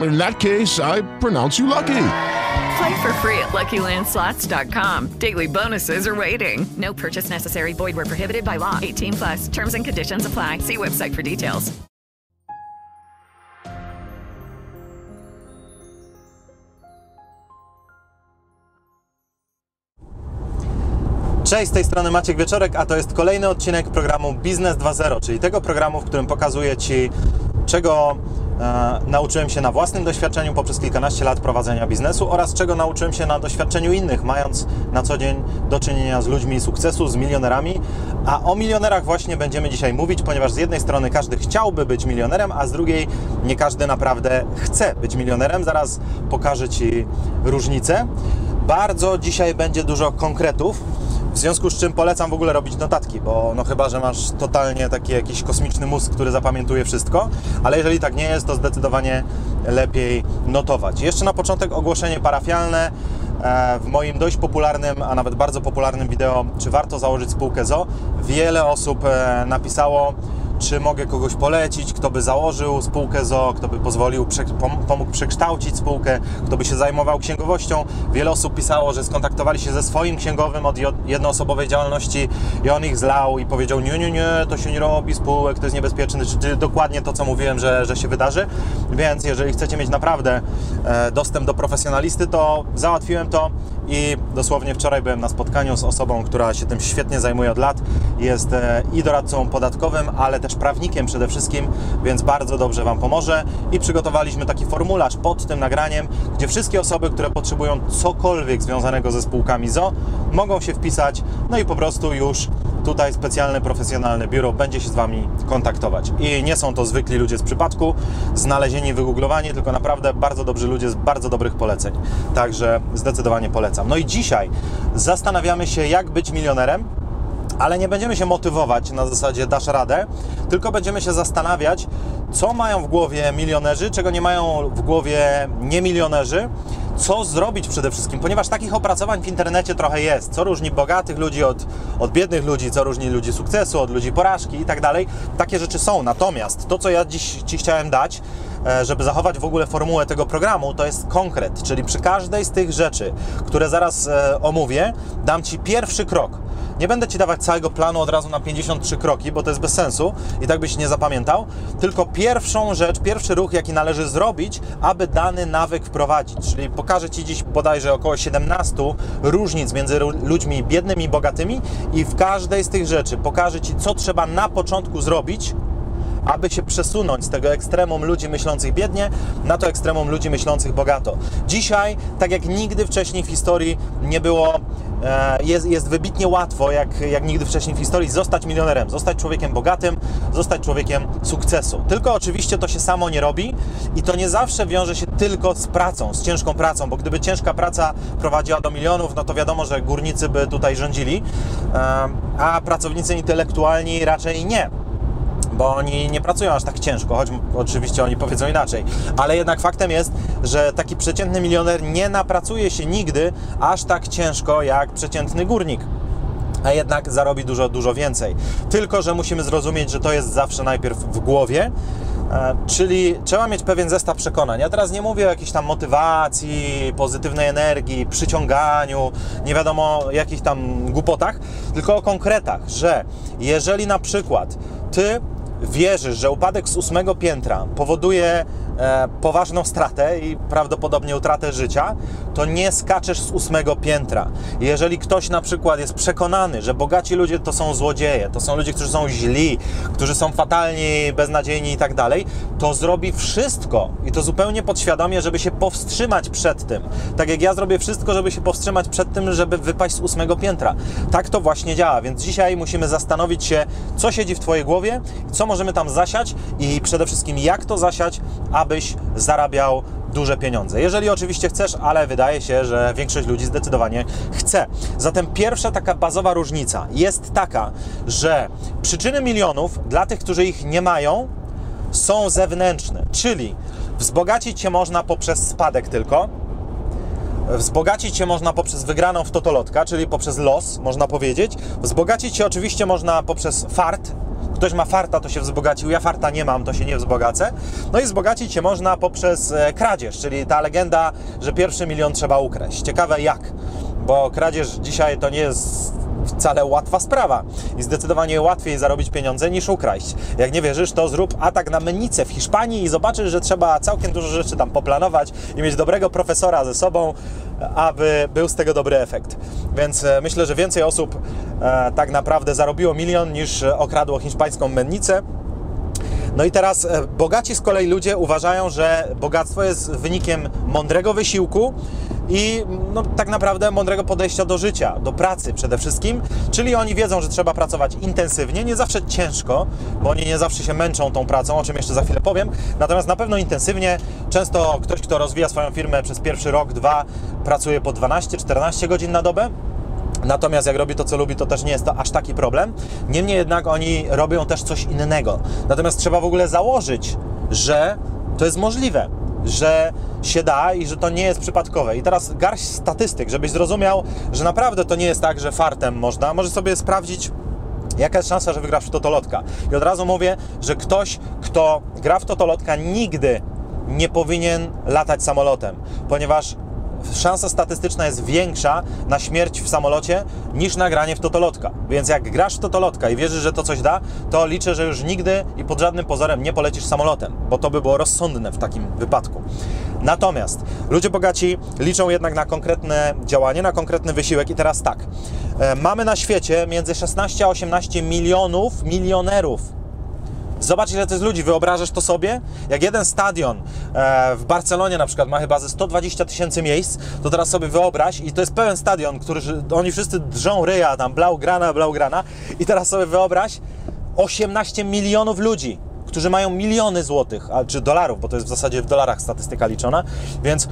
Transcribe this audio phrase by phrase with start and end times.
[0.00, 2.06] In that case, I pronounce you lucky.
[2.78, 5.08] Play for free at LuckyLandSlots.com.
[5.18, 6.66] Daily bonuses are waiting.
[6.76, 7.74] No purchase necessary.
[7.74, 8.78] Void were prohibited by law.
[8.80, 9.48] 18 plus.
[9.48, 10.58] Terms and conditions apply.
[10.58, 11.72] See website for details.
[21.44, 25.38] Cześć, z tej strony Maciek Wieczorek, a to jest kolejny odcinek programu Biznes 2.0, czyli
[25.38, 27.10] tego programu, w którym pokazuję Ci,
[27.66, 28.16] czego
[29.06, 33.38] nauczyłem się na własnym doświadczeniu poprzez kilkanaście lat prowadzenia biznesu oraz czego nauczyłem się na
[33.38, 37.80] doświadczeniu innych, mając na co dzień do czynienia z ludźmi sukcesu, z milionerami.
[38.26, 42.52] A o milionerach właśnie będziemy dzisiaj mówić, ponieważ z jednej strony każdy chciałby być milionerem,
[42.52, 43.08] a z drugiej
[43.44, 45.64] nie każdy naprawdę chce być milionerem.
[45.64, 46.00] Zaraz
[46.30, 47.06] pokażę Ci
[47.44, 48.06] różnicę.
[48.70, 50.84] Bardzo dzisiaj będzie dużo konkretów.
[51.34, 54.88] W związku z czym polecam w ogóle robić notatki, bo no chyba, że masz totalnie
[54.88, 57.28] taki jakiś kosmiczny mózg, który zapamiętuje wszystko,
[57.64, 59.24] ale jeżeli tak nie jest, to zdecydowanie
[59.66, 61.00] lepiej notować.
[61.00, 62.90] Jeszcze na początek ogłoszenie parafialne.
[63.42, 67.86] E, W moim dość popularnym, a nawet bardzo popularnym wideo, czy warto założyć spółkę ZO,
[68.22, 70.14] wiele osób e, napisało,
[70.60, 74.26] czy mogę kogoś polecić, kto by założył spółkę ZO, kto by pozwolił,
[74.88, 77.84] pomógł przekształcić spółkę, kto by się zajmował księgowością.
[78.12, 80.76] Wiele osób pisało, że skontaktowali się ze swoim księgowym od
[81.06, 82.28] jednoosobowej działalności
[82.64, 85.66] i on ich zlał i powiedział, nie, nie, nie, to się nie robi spółek, to
[85.66, 88.46] jest niebezpieczne, czyli dokładnie to, co mówiłem, że, że się wydarzy.
[88.90, 90.40] Więc jeżeli chcecie mieć naprawdę
[90.84, 93.50] e, dostęp do profesjonalisty, to załatwiłem to
[93.90, 97.82] i dosłownie wczoraj byłem na spotkaniu z osobą, która się tym świetnie zajmuje od lat.
[98.18, 101.66] Jest e, i doradcą podatkowym, ale też prawnikiem przede wszystkim,
[102.04, 103.44] więc bardzo dobrze Wam pomoże.
[103.72, 109.22] I przygotowaliśmy taki formularz pod tym nagraniem, gdzie wszystkie osoby, które potrzebują cokolwiek związanego ze
[109.22, 109.92] spółkami ZO,
[110.32, 112.48] mogą się wpisać, no i po prostu już
[112.84, 116.12] tutaj specjalne, profesjonalne biuro będzie się z Wami kontaktować.
[116.18, 117.94] I nie są to zwykli ludzie z przypadku,
[118.34, 121.94] znalezieni, wygooglowani, tylko naprawdę bardzo dobrzy ludzie z bardzo dobrych poleceń.
[122.34, 123.79] Także zdecydowanie polecam.
[123.84, 124.50] No i dzisiaj
[124.94, 126.84] zastanawiamy się, jak być milionerem,
[127.58, 130.06] ale nie będziemy się motywować na zasadzie dasz radę,
[130.50, 131.86] tylko będziemy się zastanawiać,
[132.32, 136.48] co mają w głowie milionerzy, czego nie mają w głowie niemilionerzy,
[136.96, 141.44] co zrobić przede wszystkim, ponieważ takich opracowań w internecie trochę jest, co różni bogatych ludzi
[141.44, 141.66] od,
[141.98, 145.06] od biednych ludzi, co różni ludzi sukcesu od ludzi porażki i tak dalej.
[145.38, 148.22] Takie rzeczy są, natomiast to, co ja dziś Ci chciałem dać,
[148.82, 152.72] żeby zachować w ogóle formułę tego programu, to jest konkret, czyli przy każdej z tych
[152.72, 153.12] rzeczy,
[153.46, 154.92] które zaraz e, omówię,
[155.24, 156.38] dam Ci pierwszy krok.
[156.80, 159.72] Nie będę Ci dawać całego planu od razu na 53 kroki, bo to jest bez
[159.72, 161.46] sensu i tak byś nie zapamiętał,
[161.80, 166.38] tylko pierwszą rzecz, pierwszy ruch, jaki należy zrobić, aby dany nawyk wprowadzić.
[166.54, 168.76] Czyli pokażę Ci dziś bodajże około 17
[169.22, 171.60] różnic między ludźmi biednymi i bogatymi
[171.92, 175.54] i w każdej z tych rzeczy pokażę Ci, co trzeba na początku zrobić,
[176.26, 179.10] aby się przesunąć z tego ekstremum ludzi myślących biednie
[179.44, 181.16] na to ekstremum ludzi myślących bogato.
[181.46, 184.60] Dzisiaj, tak jak nigdy wcześniej w historii nie było,
[185.04, 189.52] e, jest, jest wybitnie łatwo, jak, jak nigdy wcześniej w historii, zostać milionerem, zostać człowiekiem
[189.52, 189.96] bogatym,
[190.32, 191.84] zostać człowiekiem sukcesu.
[191.88, 193.54] Tylko oczywiście to się samo nie robi
[193.96, 197.54] i to nie zawsze wiąże się tylko z pracą, z ciężką pracą, bo gdyby ciężka
[197.54, 201.22] praca prowadziła do milionów, no to wiadomo, że górnicy by tutaj rządzili,
[201.74, 202.08] e,
[202.38, 204.70] a pracownicy intelektualni raczej nie
[205.60, 208.84] bo oni nie pracują aż tak ciężko, choć oczywiście oni powiedzą inaczej.
[209.16, 210.12] Ale jednak faktem jest,
[210.44, 215.80] że taki przeciętny milioner nie napracuje się nigdy aż tak ciężko jak przeciętny górnik.
[216.64, 218.36] A jednak zarobi dużo, dużo więcej.
[218.70, 221.70] Tylko, że musimy zrozumieć, że to jest zawsze najpierw w głowie.
[222.32, 224.60] E, Czyli trzeba mieć pewien zestaw przekonań.
[224.60, 229.12] Ja teraz nie mówię o jakiejś tam motywacji, pozytywnej energii, przyciąganiu,
[229.44, 231.40] nie wiadomo jakich tam głupotach,
[231.74, 233.04] tylko o konkretach, że
[233.38, 234.58] jeżeli na przykład
[234.92, 235.20] ty
[235.62, 238.44] wierzysz, że upadek z ósmego piętra powoduje
[239.20, 241.96] poważną stratę i prawdopodobnie utratę życia,
[242.34, 244.30] to nie skaczesz z ósmego piętra.
[244.60, 248.72] Jeżeli ktoś na przykład jest przekonany, że bogaci ludzie to są złodzieje, to są ludzie,
[248.72, 249.58] którzy są źli,
[249.92, 252.26] którzy są fatalni, beznadziejni i tak dalej,
[252.58, 256.82] to zrobi wszystko i to zupełnie podświadomie, żeby się powstrzymać przed tym.
[257.16, 260.74] Tak jak ja zrobię wszystko, żeby się powstrzymać przed tym, żeby wypaść z ósmego piętra.
[261.10, 263.66] Tak to właśnie działa, więc dzisiaj musimy zastanowić się,
[263.96, 265.00] co siedzi w Twojej głowie,
[265.32, 268.20] co możemy tam zasiać i przede wszystkim jak to zasiać,
[268.70, 269.82] abyś zarabiał
[270.14, 270.80] duże pieniądze.
[270.80, 274.66] Jeżeli oczywiście chcesz, ale wydaje się, że większość ludzi zdecydowanie chce.
[274.98, 277.72] Zatem pierwsza taka bazowa różnica jest taka,
[278.06, 278.48] że
[278.82, 281.28] przyczyny milionów dla tych, którzy ich nie mają,
[281.90, 283.54] są zewnętrzne, czyli
[283.98, 286.28] wzbogacić się można poprzez spadek tylko,
[287.48, 291.52] Wzbogacić się można poprzez wygraną w totolotka, czyli poprzez los, można powiedzieć.
[291.82, 294.12] Wzbogacić się oczywiście można poprzez fart.
[294.54, 295.90] Ktoś ma farta, to się wzbogacił.
[295.90, 297.52] Ja farta nie mam, to się nie wzbogacę.
[297.92, 302.38] No i wzbogacić się można poprzez e, kradzież, czyli ta legenda, że pierwszy milion trzeba
[302.38, 302.82] ukraść.
[302.82, 303.52] Ciekawe jak,
[304.06, 305.92] bo kradzież dzisiaj to nie jest
[306.26, 307.42] wcale łatwa sprawa
[307.78, 310.14] i zdecydowanie łatwiej zarobić pieniądze niż ukraść.
[310.38, 314.12] Jak nie wierzysz, to zrób atak na mennicę w Hiszpanii i zobaczysz, że trzeba całkiem
[314.12, 317.14] dużo rzeczy tam poplanować i mieć dobrego profesora ze sobą,
[317.74, 319.36] aby był z tego dobry efekt.
[319.76, 321.18] Więc e, myślę, że więcej osób
[321.60, 325.22] e, tak naprawdę zarobiło milion niż okradło hiszpańską mennicę.
[326.36, 331.74] No i teraz e, bogaci z kolei ludzie uważają, że bogactwo jest wynikiem mądrego wysiłku
[332.30, 336.22] i no, tak naprawdę mądrego podejścia do życia, do pracy przede wszystkim.
[336.50, 339.66] Czyli oni wiedzą, że trzeba pracować intensywnie, nie zawsze ciężko,
[340.02, 342.50] bo oni nie zawsze się męczą tą pracą, o czym jeszcze za chwilę powiem.
[342.78, 343.98] Natomiast na pewno intensywnie.
[344.30, 347.04] Często ktoś, kto rozwija swoją firmę przez pierwszy rok, dwa,
[347.44, 349.50] pracuje po 12-14 godzin na dobę.
[350.24, 352.72] Natomiast jak robi to, co lubi, to też nie jest to aż taki problem.
[353.08, 355.38] Niemniej jednak oni robią też coś innego.
[355.68, 357.16] Natomiast trzeba w ogóle założyć,
[357.50, 357.96] że
[358.38, 359.08] to jest możliwe,
[359.44, 359.92] że
[360.22, 361.96] się da i że to nie jest przypadkowe.
[361.96, 364.02] I teraz garść statystyk, żebyś zrozumiał,
[364.32, 366.34] że naprawdę to nie jest tak, że fartem można.
[366.34, 367.30] Możesz sobie sprawdzić
[367.98, 369.42] Jaka jest szansa, że wygrasz w totolotka?
[369.72, 373.40] I od razu mówię, że ktoś, kto gra w totolotka, nigdy
[373.88, 375.76] nie powinien latać samolotem,
[376.08, 376.56] ponieważ
[377.12, 380.24] szansa statystyczna jest większa na śmierć w samolocie
[380.54, 381.70] niż na granie w totolotka.
[381.88, 384.00] Więc jak grasz w totolotka i wierzysz, że to coś da,
[384.30, 387.80] to liczę, że już nigdy i pod żadnym pozorem nie polecisz samolotem, bo to by
[387.82, 389.42] było rozsądne w takim wypadku.
[390.00, 390.60] Natomiast
[390.90, 395.06] ludzie bogaci liczą jednak na konkretne działanie, na konkretny wysiłek i teraz tak.
[395.58, 399.79] E, mamy na świecie między 16 a 18 milionów milionerów
[400.60, 401.42] Zobacz, ile to jest ludzi.
[401.42, 402.40] Wyobrażasz to sobie?
[402.68, 403.62] Jak jeden stadion
[403.94, 408.20] e, w Barcelonie na przykład ma chyba ze 120 tysięcy miejsc, to teraz sobie wyobraź
[408.20, 409.40] i to jest pełen stadion, który
[409.74, 412.24] oni wszyscy drżą ryja, tam blaugrana, blaugrana
[412.58, 413.60] i teraz sobie wyobraź
[414.16, 415.78] 18 milionów ludzi,
[416.10, 420.04] którzy mają miliony złotych, czy dolarów, bo to jest w zasadzie w dolarach statystyka liczona,
[420.42, 420.68] więc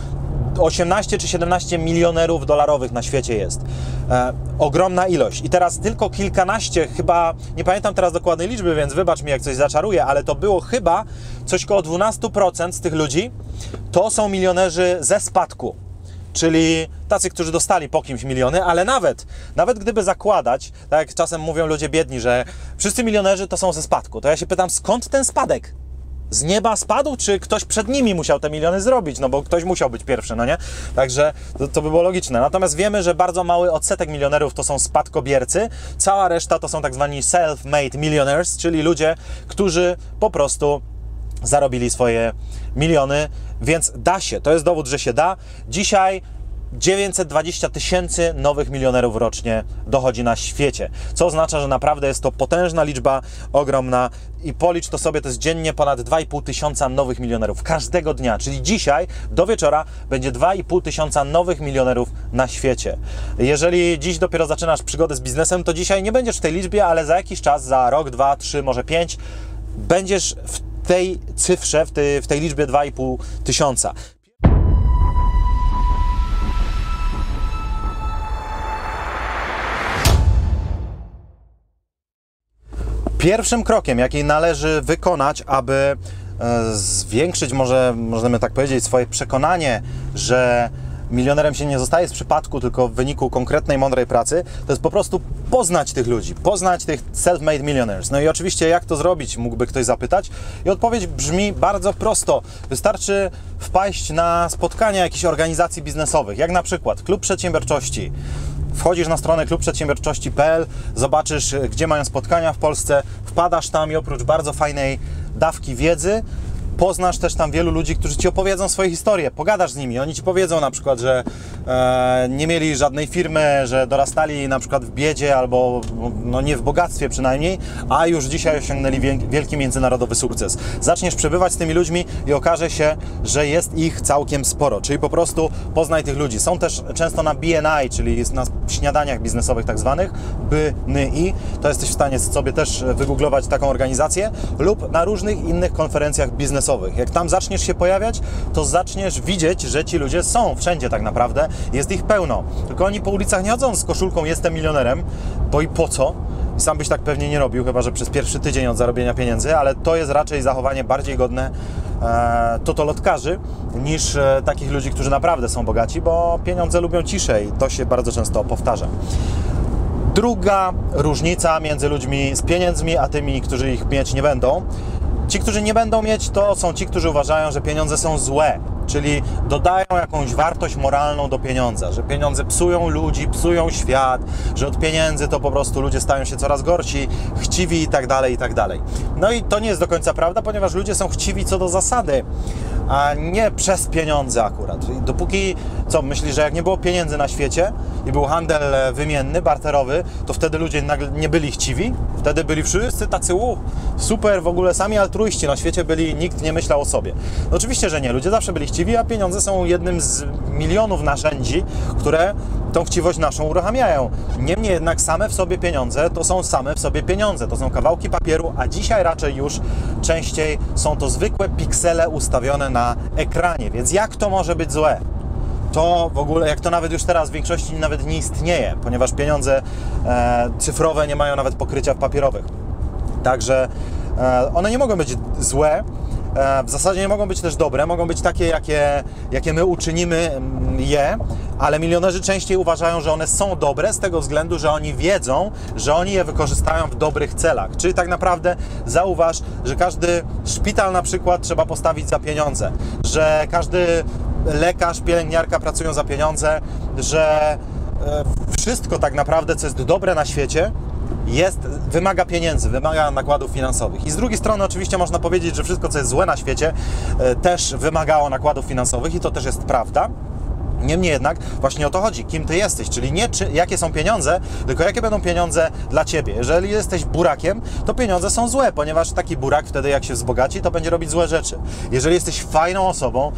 [0.61, 3.61] 18 czy 17 milionerów dolarowych na świecie jest.
[4.11, 5.45] E, ogromna ilość.
[5.45, 9.57] I teraz tylko kilkanaście, chyba, nie pamiętam teraz dokładnej liczby, więc wybacz mi, jak coś
[9.57, 11.05] zaczaruję, ale to było chyba
[11.47, 13.31] coś koło 12% z tych ludzi,
[13.93, 15.88] to są milionerzy ze spadku.
[16.39, 19.27] Czyli tacy, którzy dostali po kimś miliony, ale nawet,
[19.57, 22.45] nawet gdyby zakładać, tak jak czasem mówią ludzie biedni, że
[22.77, 25.75] wszyscy milionerzy to są ze spadku, to ja się pytam, skąd ten spadek?
[26.31, 29.91] z nieba spadł, czy ktoś przed nimi musiał te miliony zrobić, no bo ktoś musiał
[29.91, 30.57] być pierwszy, no nie?
[30.97, 32.41] Także to, to by było logiczne.
[32.41, 35.69] Natomiast wiemy, że bardzo mały odsetek milionerów to są spadkobiercy,
[35.99, 39.15] cała reszta to są tak zwani self-made millionaires, czyli ludzie,
[39.49, 40.83] którzy po prostu
[41.43, 42.33] zarobili swoje
[42.77, 43.29] miliony,
[43.61, 45.37] więc da się, to jest dowód, że się da.
[45.69, 46.23] Dzisiaj
[46.73, 52.83] 920 tysięcy nowych milionerów rocznie dochodzi na świecie, co oznacza, że naprawdę jest to potężna
[52.83, 54.11] liczba, ogromna
[54.45, 58.63] i policz to sobie, to jest dziennie ponad 2,5 tysiąca nowych milionerów każdego dnia, czyli
[58.63, 62.97] dzisiaj do wieczora będzie 2,5 tysiąca nowych milionerów na świecie.
[63.39, 67.05] Jeżeli dziś dopiero zaczynasz przygodę z biznesem, to dzisiaj nie będziesz w tej liczbie, ale
[67.05, 69.19] za jakiś czas, za rok, dwa, trzy, może pięć,
[69.77, 73.95] będziesz w tej cyfrze, w tej, w tej liczbie 2,5 tysiąca.
[83.19, 85.97] Pierwszym krokiem, jaki należy wykonać, aby
[86.41, 89.83] e, zwiększyć, może możemy tak powiedzieć, swoje przekonanie,
[90.15, 90.71] że
[91.11, 94.91] milionerem się nie zostaje z przypadku, tylko w wyniku konkretnej, mądrej pracy, to jest po
[94.91, 98.11] prostu poznać tych ludzi, poznać tych self-made millionaires.
[98.11, 100.31] No i oczywiście jak to zrobić, mógłby ktoś zapytać.
[100.65, 102.43] I odpowiedź brzmi bardzo prosto.
[102.71, 108.13] Wystarczy wpaść na spotkania jakichś organizacji biznesowych, jak na przykład Klub Przedsiębiorczości,
[108.75, 114.53] wchodzisz na stronę klubprzedsiębiorczości.pl, zobaczysz, gdzie mają spotkania w Polsce, wpadasz tam i oprócz bardzo
[114.53, 114.99] fajnej
[115.37, 116.23] dawki wiedzy,
[116.79, 120.23] poznasz też tam wielu ludzi, którzy Ci opowiedzą swoje historie, pogadasz z nimi, oni Ci
[120.23, 121.25] powiedzą na przykład, że
[121.67, 125.81] e, nie mieli żadnej firmy, że dorastali na przykład w biedzie albo
[126.25, 127.59] no nie w bogactwie przynajmniej,
[127.89, 130.59] a już dzisiaj osiągnęli wielki międzynarodowy sukces.
[130.81, 135.09] Zaczniesz przebywać z tymi ludźmi i okaże się, że jest ich całkiem sporo, czyli po
[135.09, 136.41] prostu poznaj tych ludzi.
[136.41, 140.13] Są też często na BNI, czyli na śniadaniach biznesowych tak zwanych,
[140.51, 146.37] BNI, to jesteś w stanie sobie też wygooglować taką organizację lub na różnych innych konferencjach
[146.37, 148.21] biznesowych jak tam zaczniesz się pojawiać,
[148.53, 152.43] to zaczniesz widzieć, że ci ludzie są wszędzie tak naprawdę, jest ich pełno.
[152.69, 155.03] Tylko oni po ulicach nie chodzą z koszulką jestem milionerem,
[155.51, 156.15] bo i po co?
[156.57, 159.75] Sam byś tak pewnie nie robił, chyba że przez pierwszy tydzień od zarobienia pieniędzy, ale
[159.75, 161.51] to jest raczej zachowanie bardziej godne
[162.03, 163.39] e, totolotkarzy
[163.75, 167.87] niż e, takich ludzi, którzy naprawdę są bogaci, bo pieniądze lubią ciszę i to się
[167.87, 168.87] bardzo często powtarza.
[170.15, 174.63] Druga różnica między ludźmi z pieniędzmi, a tymi, którzy ich mieć nie będą,
[175.29, 179.23] Ci, którzy nie będą mieć, to są ci, którzy uważają, że pieniądze są złe, czyli
[179.49, 184.21] dodają jakąś wartość moralną do pieniądza, że pieniądze psują ludzi, psują świat,
[184.55, 188.35] że od pieniędzy to po prostu ludzie stają się coraz gorsi, chciwi i tak dalej,
[188.35, 188.81] i tak dalej.
[189.17, 192.25] No i to nie jest do końca prawda, ponieważ ludzie są chciwi co do zasady,
[192.89, 195.03] a nie przez pieniądze akurat.
[195.05, 195.57] Dopóki,
[195.89, 197.73] co, myślisz, że jak nie było pieniędzy na świecie
[198.07, 201.95] i był handel wymienny, barterowy, to wtedy ludzie nagle nie byli chciwi?
[202.19, 203.59] Wtedy byli wszyscy tacy, u,
[203.97, 207.15] super, w ogóle sami altruiści na świecie byli, nikt nie myślał o sobie.
[207.51, 211.65] No oczywiście, że nie, ludzie zawsze byli chciwi, a pieniądze są jednym z milionów narzędzi,
[211.99, 212.35] które
[212.73, 214.11] tą chciwość naszą uruchamiają.
[214.39, 218.11] Niemniej jednak same w sobie pieniądze to są same w sobie pieniądze, to są kawałki
[218.11, 219.61] papieru, a dzisiaj raczej już
[220.03, 223.71] częściej są to zwykłe piksele ustawione na ekranie.
[223.71, 225.01] Więc jak to może być złe?
[225.79, 229.63] To w ogóle, jak to nawet już teraz w większości nawet nie istnieje, ponieważ pieniądze
[230.07, 232.45] e, cyfrowe nie mają nawet pokrycia papierowych.
[233.23, 233.69] Także
[234.19, 235.85] e, one nie mogą być złe,
[236.39, 240.17] E, w zasadzie nie mogą być też dobre, mogą być takie, jakie, jakie my uczynimy
[240.17, 241.19] mm, je,
[241.59, 245.95] ale milionerzy częściej uważają, że one są dobre z tego względu, że oni wiedzą, że
[245.95, 247.77] oni je wykorzystają w dobrych celach.
[247.77, 248.57] Czyli tak naprawdę
[248.87, 252.73] zauważ, że każdy szpital na przykład trzeba postawić za pieniądze,
[253.05, 254.05] że każdy
[254.55, 256.61] lekarz, pielęgniarka pracują za pieniądze,
[256.99, 257.53] że
[258.07, 258.25] e,
[258.59, 260.73] wszystko tak naprawdę, co jest dobre na świecie,
[261.27, 264.07] jest, wymaga pieniędzy, wymaga nakładów finansowych.
[264.07, 266.73] I z drugiej strony oczywiście można powiedzieć, że wszystko, co jest złe na świecie,
[267.19, 270.09] e, też wymagało nakładów finansowych i to też jest prawda.
[270.83, 274.41] Niemniej jednak właśnie o to chodzi, kim ty jesteś, czyli nie czy, jakie są pieniądze,
[274.67, 276.35] tylko jakie będą pieniądze dla ciebie.
[276.35, 280.71] Jeżeli jesteś burakiem, to pieniądze są złe, ponieważ taki burak wtedy jak się wzbogaci, to
[280.71, 281.59] będzie robić złe rzeczy.
[281.93, 283.33] Jeżeli jesteś fajną osobą,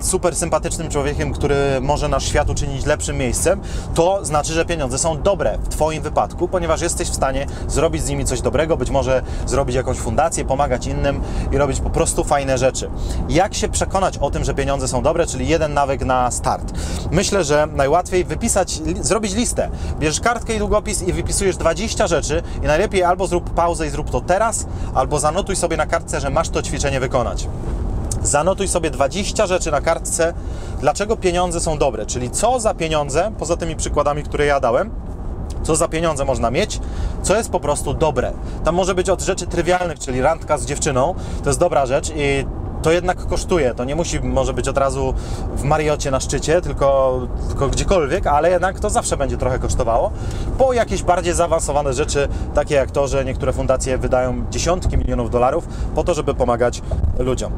[0.00, 3.60] super sympatycznym człowiekiem, który może nasz świat uczynić lepszym miejscem,
[3.94, 8.08] to znaczy, że pieniądze są dobre w twoim wypadku, ponieważ jesteś w stanie zrobić z
[8.08, 11.20] nimi coś dobrego, być może zrobić jakąś fundację, pomagać innym
[11.52, 12.90] i robić po prostu fajne rzeczy.
[13.28, 16.72] Jak się przekonać o tym, że pieniądze są dobre, czyli jeden nawyk na start.
[17.10, 19.70] Myślę, że najłatwiej wypisać, zrobić listę.
[19.98, 24.10] Bierzesz kartkę i długopis i wypisujesz 20 rzeczy i najlepiej albo zrób pauzę i zrób
[24.10, 27.48] to teraz, albo zanotuj sobie na kartce, że masz to ćwiczenie wykonać.
[28.22, 30.34] Zanotuj sobie 20 rzeczy na kartce,
[30.80, 34.90] dlaczego pieniądze są dobre, czyli co za pieniądze, poza tymi przykładami, które ja dałem,
[35.62, 36.80] co za pieniądze można mieć,
[37.22, 38.32] co jest po prostu dobre.
[38.64, 42.46] Tam może być od rzeczy trywialnych, czyli randka z dziewczyną, to jest dobra rzecz i
[42.84, 43.74] to jednak kosztuje.
[43.74, 45.14] To nie musi może być od razu
[45.56, 50.10] w Mariocie na szczycie, tylko, tylko gdziekolwiek, ale jednak to zawsze będzie trochę kosztowało.
[50.58, 55.68] Po jakieś bardziej zaawansowane rzeczy, takie jak to, że niektóre fundacje wydają dziesiątki milionów dolarów
[55.94, 56.82] po to, żeby pomagać
[57.18, 57.52] ludziom.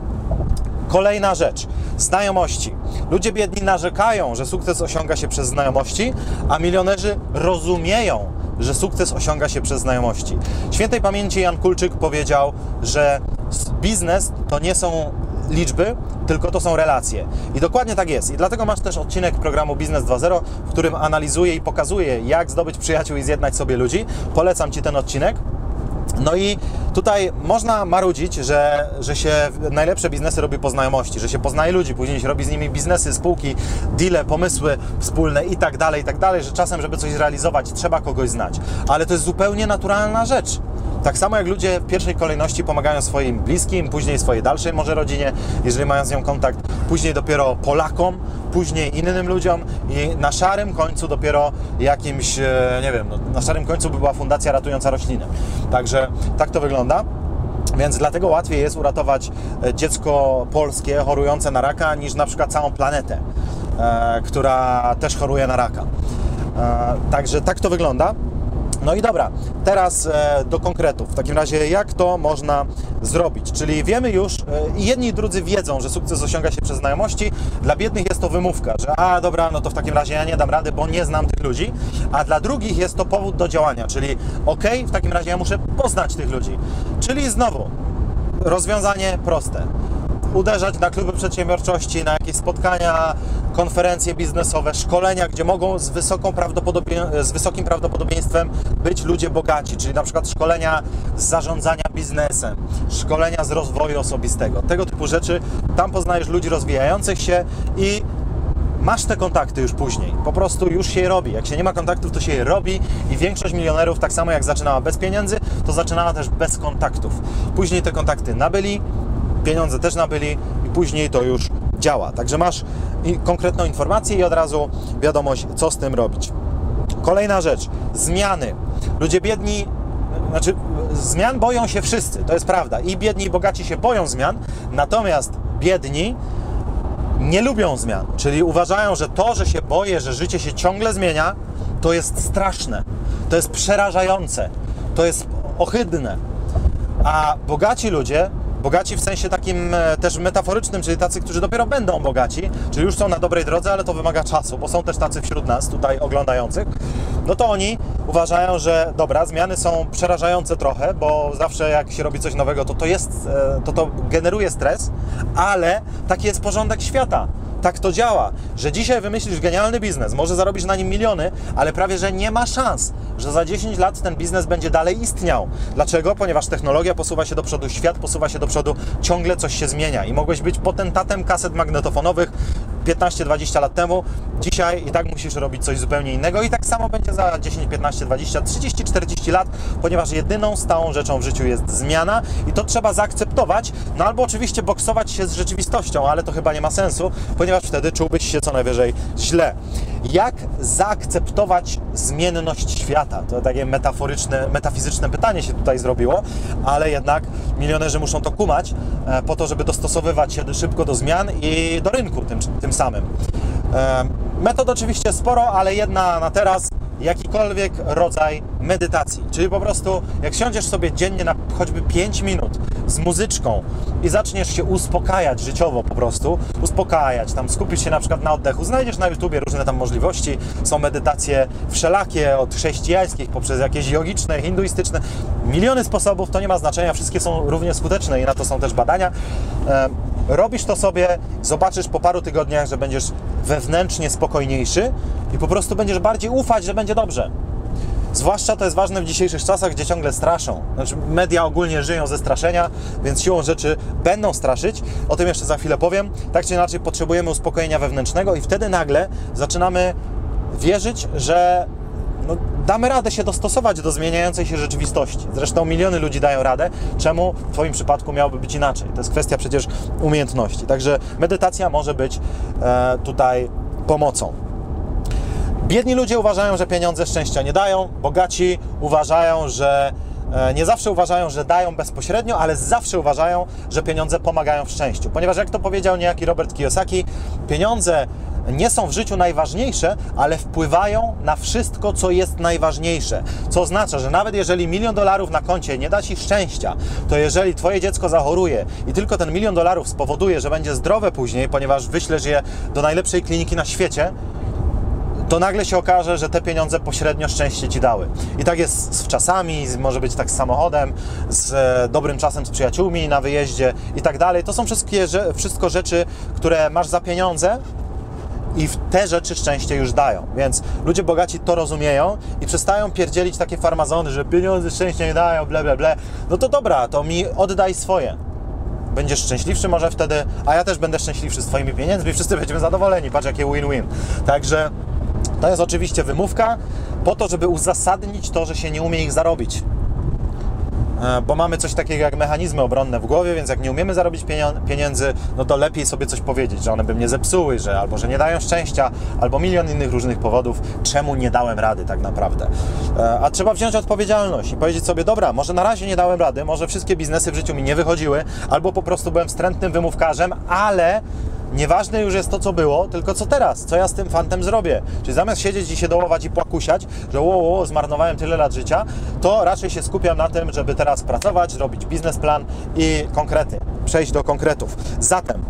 [0.89, 1.67] Kolejna rzecz,
[1.99, 2.75] znajomości.
[3.11, 6.13] Ludzie biedni narzekają, że sukces osiąga się przez znajomości,
[6.49, 10.39] a milionerzy rozumieją, że sukces osiąga się przez znajomości.
[10.71, 12.53] Świętej pamięci Jan Kulczyk powiedział,
[12.83, 13.21] że
[13.81, 15.13] biznes to nie są
[15.51, 17.27] liczby, tylko to są relacje.
[17.55, 18.31] I dokładnie tak jest.
[18.31, 22.79] I dlatego masz też odcinek programu Biznes 2.0, w którym analizuję i pokazuję, jak zdobyć
[22.79, 24.07] przyjaciół i zjednać sobie ludzi.
[24.35, 25.37] Polecam Ci ten odcinek.
[26.21, 26.59] No i
[26.95, 29.33] tutaj można marudzić, że, że się
[29.71, 33.15] najlepsze biznesy robi po znajomości, że się poznaje ludzi, później się robi z nimi biznesy,
[33.15, 33.55] spółki,
[33.99, 38.01] deale, pomysły wspólne i tak dalej, i tak dalej, że czasem, żeby coś zrealizować, trzeba
[38.01, 38.61] kogoś znać.
[38.89, 40.61] Ale to jest zupełnie naturalna rzecz.
[41.03, 45.33] Tak samo jak ludzie w pierwszej kolejności pomagają swoim bliskim, później swojej dalszej może rodzinie,
[45.65, 48.19] jeżeli mają z nią kontakt, później dopiero Polakom,
[48.53, 49.61] później innym ludziom
[49.91, 54.13] i na szarym końcu dopiero jakimś, e, nie wiem, no, na szarym końcu by była
[54.13, 55.27] Fundacja Ratująca Rośliny.
[55.71, 57.05] Także tak to wygląda.
[57.77, 59.31] Więc dlatego łatwiej jest uratować
[59.63, 63.19] e, dziecko polskie chorujące na raka niż na przykład całą planetę,
[63.79, 65.85] e, która też choruje na raka.
[67.11, 68.15] Także tak to wygląda.
[68.87, 69.31] No i dobra,
[69.65, 71.11] teraz e, do konkretów.
[71.11, 72.67] W takim razie, jak to można
[73.03, 73.53] zrobić?
[73.53, 77.33] Czyli wiemy już, e, i jedni i drudzy wiedzą, że sukces osiąga się przez znajomości.
[77.63, 80.37] Dla biednych jest to wymówka, że a dobra, no to w takim razie ja nie
[80.37, 81.73] dam rady, bo nie znam tych ludzi.
[82.13, 84.17] A dla drugich jest to powód do działania, czyli
[84.47, 86.59] ok, w takim razie ja muszę poznać tych ludzi.
[87.01, 87.71] Czyli znowu,
[88.41, 89.67] rozwiązanie proste
[90.35, 93.15] uderzać na kluby przedsiębiorczości, na jakieś spotkania,
[93.57, 98.51] konferencje biznesowe, szkolenia, gdzie mogą z, wysoką prawdopodobie- z wysokim prawdopodobieństwem
[98.85, 100.83] być ludzie bogaci, czyli na przykład szkolenia
[101.17, 102.57] z zarządzania biznesem,
[102.89, 104.63] szkolenia z rozwoju osobistego.
[104.63, 105.41] Tego typu rzeczy.
[105.77, 107.45] Tam poznajesz ludzi rozwijających się
[107.77, 108.03] i
[108.81, 110.15] masz te kontakty już później.
[110.25, 111.33] Po prostu już się je robi.
[111.33, 114.45] Jak się nie ma kontaktów, to się je robi i większość milionerów, tak samo jak
[114.45, 117.13] zaczynała bez pieniędzy, to zaczynała też bez kontaktów.
[117.55, 118.81] Później te kontakty nabyli,
[119.45, 121.49] pieniądze też nabyli i później to już
[121.79, 122.13] działa.
[122.13, 122.65] Także masz
[123.25, 124.69] konkretną informację i od razu
[125.01, 126.33] wiadomość, co z tym robić.
[127.03, 128.55] Kolejna rzecz, zmiany.
[129.01, 129.67] Ludzie biedni,
[130.31, 130.55] znaczy
[130.93, 132.81] zmian boją się wszyscy, to jest prawda.
[132.81, 134.39] I biedni i bogaci się boją zmian,
[134.73, 136.17] natomiast biedni
[137.21, 141.35] nie lubią zmian, czyli uważają, że to, że się boję, że życie się ciągle zmienia,
[141.81, 142.85] to jest straszne,
[143.29, 144.51] to jest przerażające,
[144.95, 145.27] to jest
[145.59, 146.17] ohydne.
[147.05, 148.31] A bogaci ludzie
[148.67, 152.95] Bogaci w sensie takim e, też metaforycznym, czyli tacy, którzy dopiero będą bogaci, czyli już
[152.95, 155.99] są na dobrej drodze, ale to wymaga czasu, bo są też tacy wśród nas tutaj
[155.99, 156.69] oglądających.
[157.27, 162.21] No to oni uważają, że dobra, zmiany są przerażające trochę, bo zawsze jak się robi
[162.21, 163.11] coś nowego, to to jest,
[163.59, 164.91] e, to to generuje stres,
[165.37, 167.29] ale taki jest porządek świata
[167.63, 171.99] tak to działa, że dzisiaj wymyślisz genialny biznes, może zarobisz na nim miliony, ale prawie
[171.99, 175.49] że nie ma szans, że za 10 lat ten biznes będzie dalej istniał.
[175.75, 176.15] Dlaczego?
[176.15, 180.05] Ponieważ technologia posuwa się do przodu, świat posuwa się do przodu, ciągle coś się zmienia
[180.05, 182.33] i mogłeś być potentatem kaset magnetofonowych
[182.87, 184.05] 15-20 lat temu,
[184.41, 188.07] dzisiaj i tak musisz robić coś zupełnie innego i tak samo będzie za 10, 15,
[188.07, 189.49] 20, 30, 40 lat,
[189.83, 194.63] ponieważ jedyną stałą rzeczą w życiu jest zmiana i to trzeba zaakceptować, no albo oczywiście
[194.63, 198.53] boksować się z rzeczywistością, ale to chyba nie ma sensu, ponieważ wtedy czułbyś się co
[198.53, 199.55] najwyżej źle.
[200.13, 203.23] Jak zaakceptować zmienność świata?
[203.29, 206.23] To takie metaforyczne, metafizyczne pytanie się tutaj zrobiło,
[206.65, 207.25] ale jednak
[207.59, 208.75] milionerzy muszą to kumać
[209.07, 213.05] e, po to, żeby dostosowywać się szybko do zmian i do rynku tym, tym samym.
[213.75, 214.05] E,
[214.41, 216.69] metod oczywiście sporo, ale jedna na teraz
[217.01, 219.25] jakikolwiek rodzaj medytacji.
[219.31, 223.63] Czyli po prostu jak siądziesz sobie dziennie na choćby 5 minut z muzyczką
[224.03, 228.65] i zaczniesz się uspokajać życiowo po prostu, uspokajać, tam skupić się na przykład na oddechu,
[228.65, 235.01] znajdziesz na YouTubie różne tam możliwości, są medytacje wszelakie, od chrześcijańskich poprzez jakieś jogiczne, hinduistyczne,
[235.47, 238.75] miliony sposobów, to nie ma znaczenia, wszystkie są równie skuteczne i na to są też
[238.75, 239.13] badania.
[240.29, 243.05] Robisz to sobie, zobaczysz po paru tygodniach, że będziesz
[243.45, 244.93] wewnętrznie spokojniejszy
[245.35, 247.31] i po prostu będziesz bardziej ufać, że będzie dobrze.
[248.17, 250.63] Zwłaszcza to jest ważne w dzisiejszych czasach, gdzie ciągle straszą.
[250.75, 252.71] Znaczy, media ogólnie żyją ze straszenia,
[253.05, 254.83] więc siłą rzeczy będą straszyć.
[255.09, 256.11] O tym jeszcze za chwilę powiem.
[256.33, 259.95] Tak czy inaczej, potrzebujemy uspokojenia wewnętrznego, i wtedy nagle zaczynamy
[260.61, 261.67] wierzyć, że
[262.29, 265.27] no, damy radę się dostosować do zmieniającej się rzeczywistości.
[265.35, 266.71] Zresztą miliony ludzi dają radę.
[266.99, 268.89] Czemu w Twoim przypadku miałoby być inaczej?
[268.89, 269.67] To jest kwestia przecież
[270.01, 270.67] umiejętności.
[270.67, 272.21] Także medytacja może być
[272.63, 273.49] e, tutaj
[273.87, 274.46] pomocą.
[275.67, 279.93] Biedni ludzie uważają, że pieniądze szczęścia nie dają, bogaci uważają, że
[280.33, 285.11] e, nie zawsze uważają, że dają bezpośrednio, ale zawsze uważają, że pieniądze pomagają w szczęściu.
[285.11, 287.05] Ponieważ jak to powiedział niejaki Robert Kiyosaki,
[287.49, 288.07] pieniądze
[288.49, 293.23] nie są w życiu najważniejsze, ale wpływają na wszystko, co jest najważniejsze.
[293.51, 296.77] Co oznacza, że nawet jeżeli milion dolarów na koncie nie da Ci szczęścia,
[297.09, 301.49] to jeżeli Twoje dziecko zachoruje i tylko ten milion dolarów spowoduje, że będzie zdrowe później,
[301.49, 302.43] ponieważ wyślesz je
[302.75, 304.13] do najlepszej kliniki na świecie,
[305.29, 308.09] to nagle się okaże, że te pieniądze pośrednio szczęście Ci dały.
[308.39, 310.93] I tak jest z czasami, może być tak z samochodem,
[311.29, 314.45] z e, dobrym czasem z przyjaciółmi na wyjeździe i tak dalej.
[314.45, 316.05] To są wszystkie, wszystko rzeczy,
[316.37, 317.59] które masz za pieniądze,
[318.57, 320.27] i te rzeczy szczęście już dają.
[320.37, 325.47] Więc ludzie bogaci to rozumieją i przestają pierdzielić takie farmazony, że pieniądze szczęście nie dają,
[325.47, 325.97] ble, ble, ble.
[326.31, 328.17] No to dobra, to mi oddaj swoje.
[328.95, 333.11] Będziesz szczęśliwszy może wtedy, a ja też będę szczęśliwszy z Twoimi pieniędzmi, wszyscy będziemy zadowoleni.
[333.11, 333.83] Patrz, jakie win-win.
[334.27, 334.71] Także
[335.41, 336.57] to jest oczywiście wymówka
[337.05, 339.63] po to, żeby uzasadnić to, że się nie umie ich zarobić.
[341.03, 344.25] e, bo mamy coś takiego jak mechanizmy obronne w głowie, więc jak nie umiemy zarobić
[344.69, 348.09] pieniędzy, no to lepiej sobie coś powiedzieć, że one by mnie zepsuły, że albo że
[348.09, 352.47] nie dają szczęścia, albo milion innych różnych powodów, czemu nie dałem rady tak naprawdę.
[352.99, 356.45] E, A trzeba wziąć odpowiedzialność i powiedzieć sobie, dobra, może na razie nie dałem rady,
[356.45, 361.01] może wszystkie biznesy w życiu mi nie wychodziły, albo po prostu byłem wstrętnym wymówkarzem, ale
[361.53, 364.83] Nieważne już jest to, co było, tylko co teraz, co ja z tym fantem zrobię.
[365.03, 368.85] Czyli zamiast siedzieć i się dołować i płakusiać, że ło, ło, zmarnowałem tyle lat życia,
[369.21, 372.45] to raczej się skupiam na tym, żeby teraz pracować, robić biznesplan
[372.77, 374.77] i konkrety, przejść do konkretów.
[375.01, 375.45] Zatem,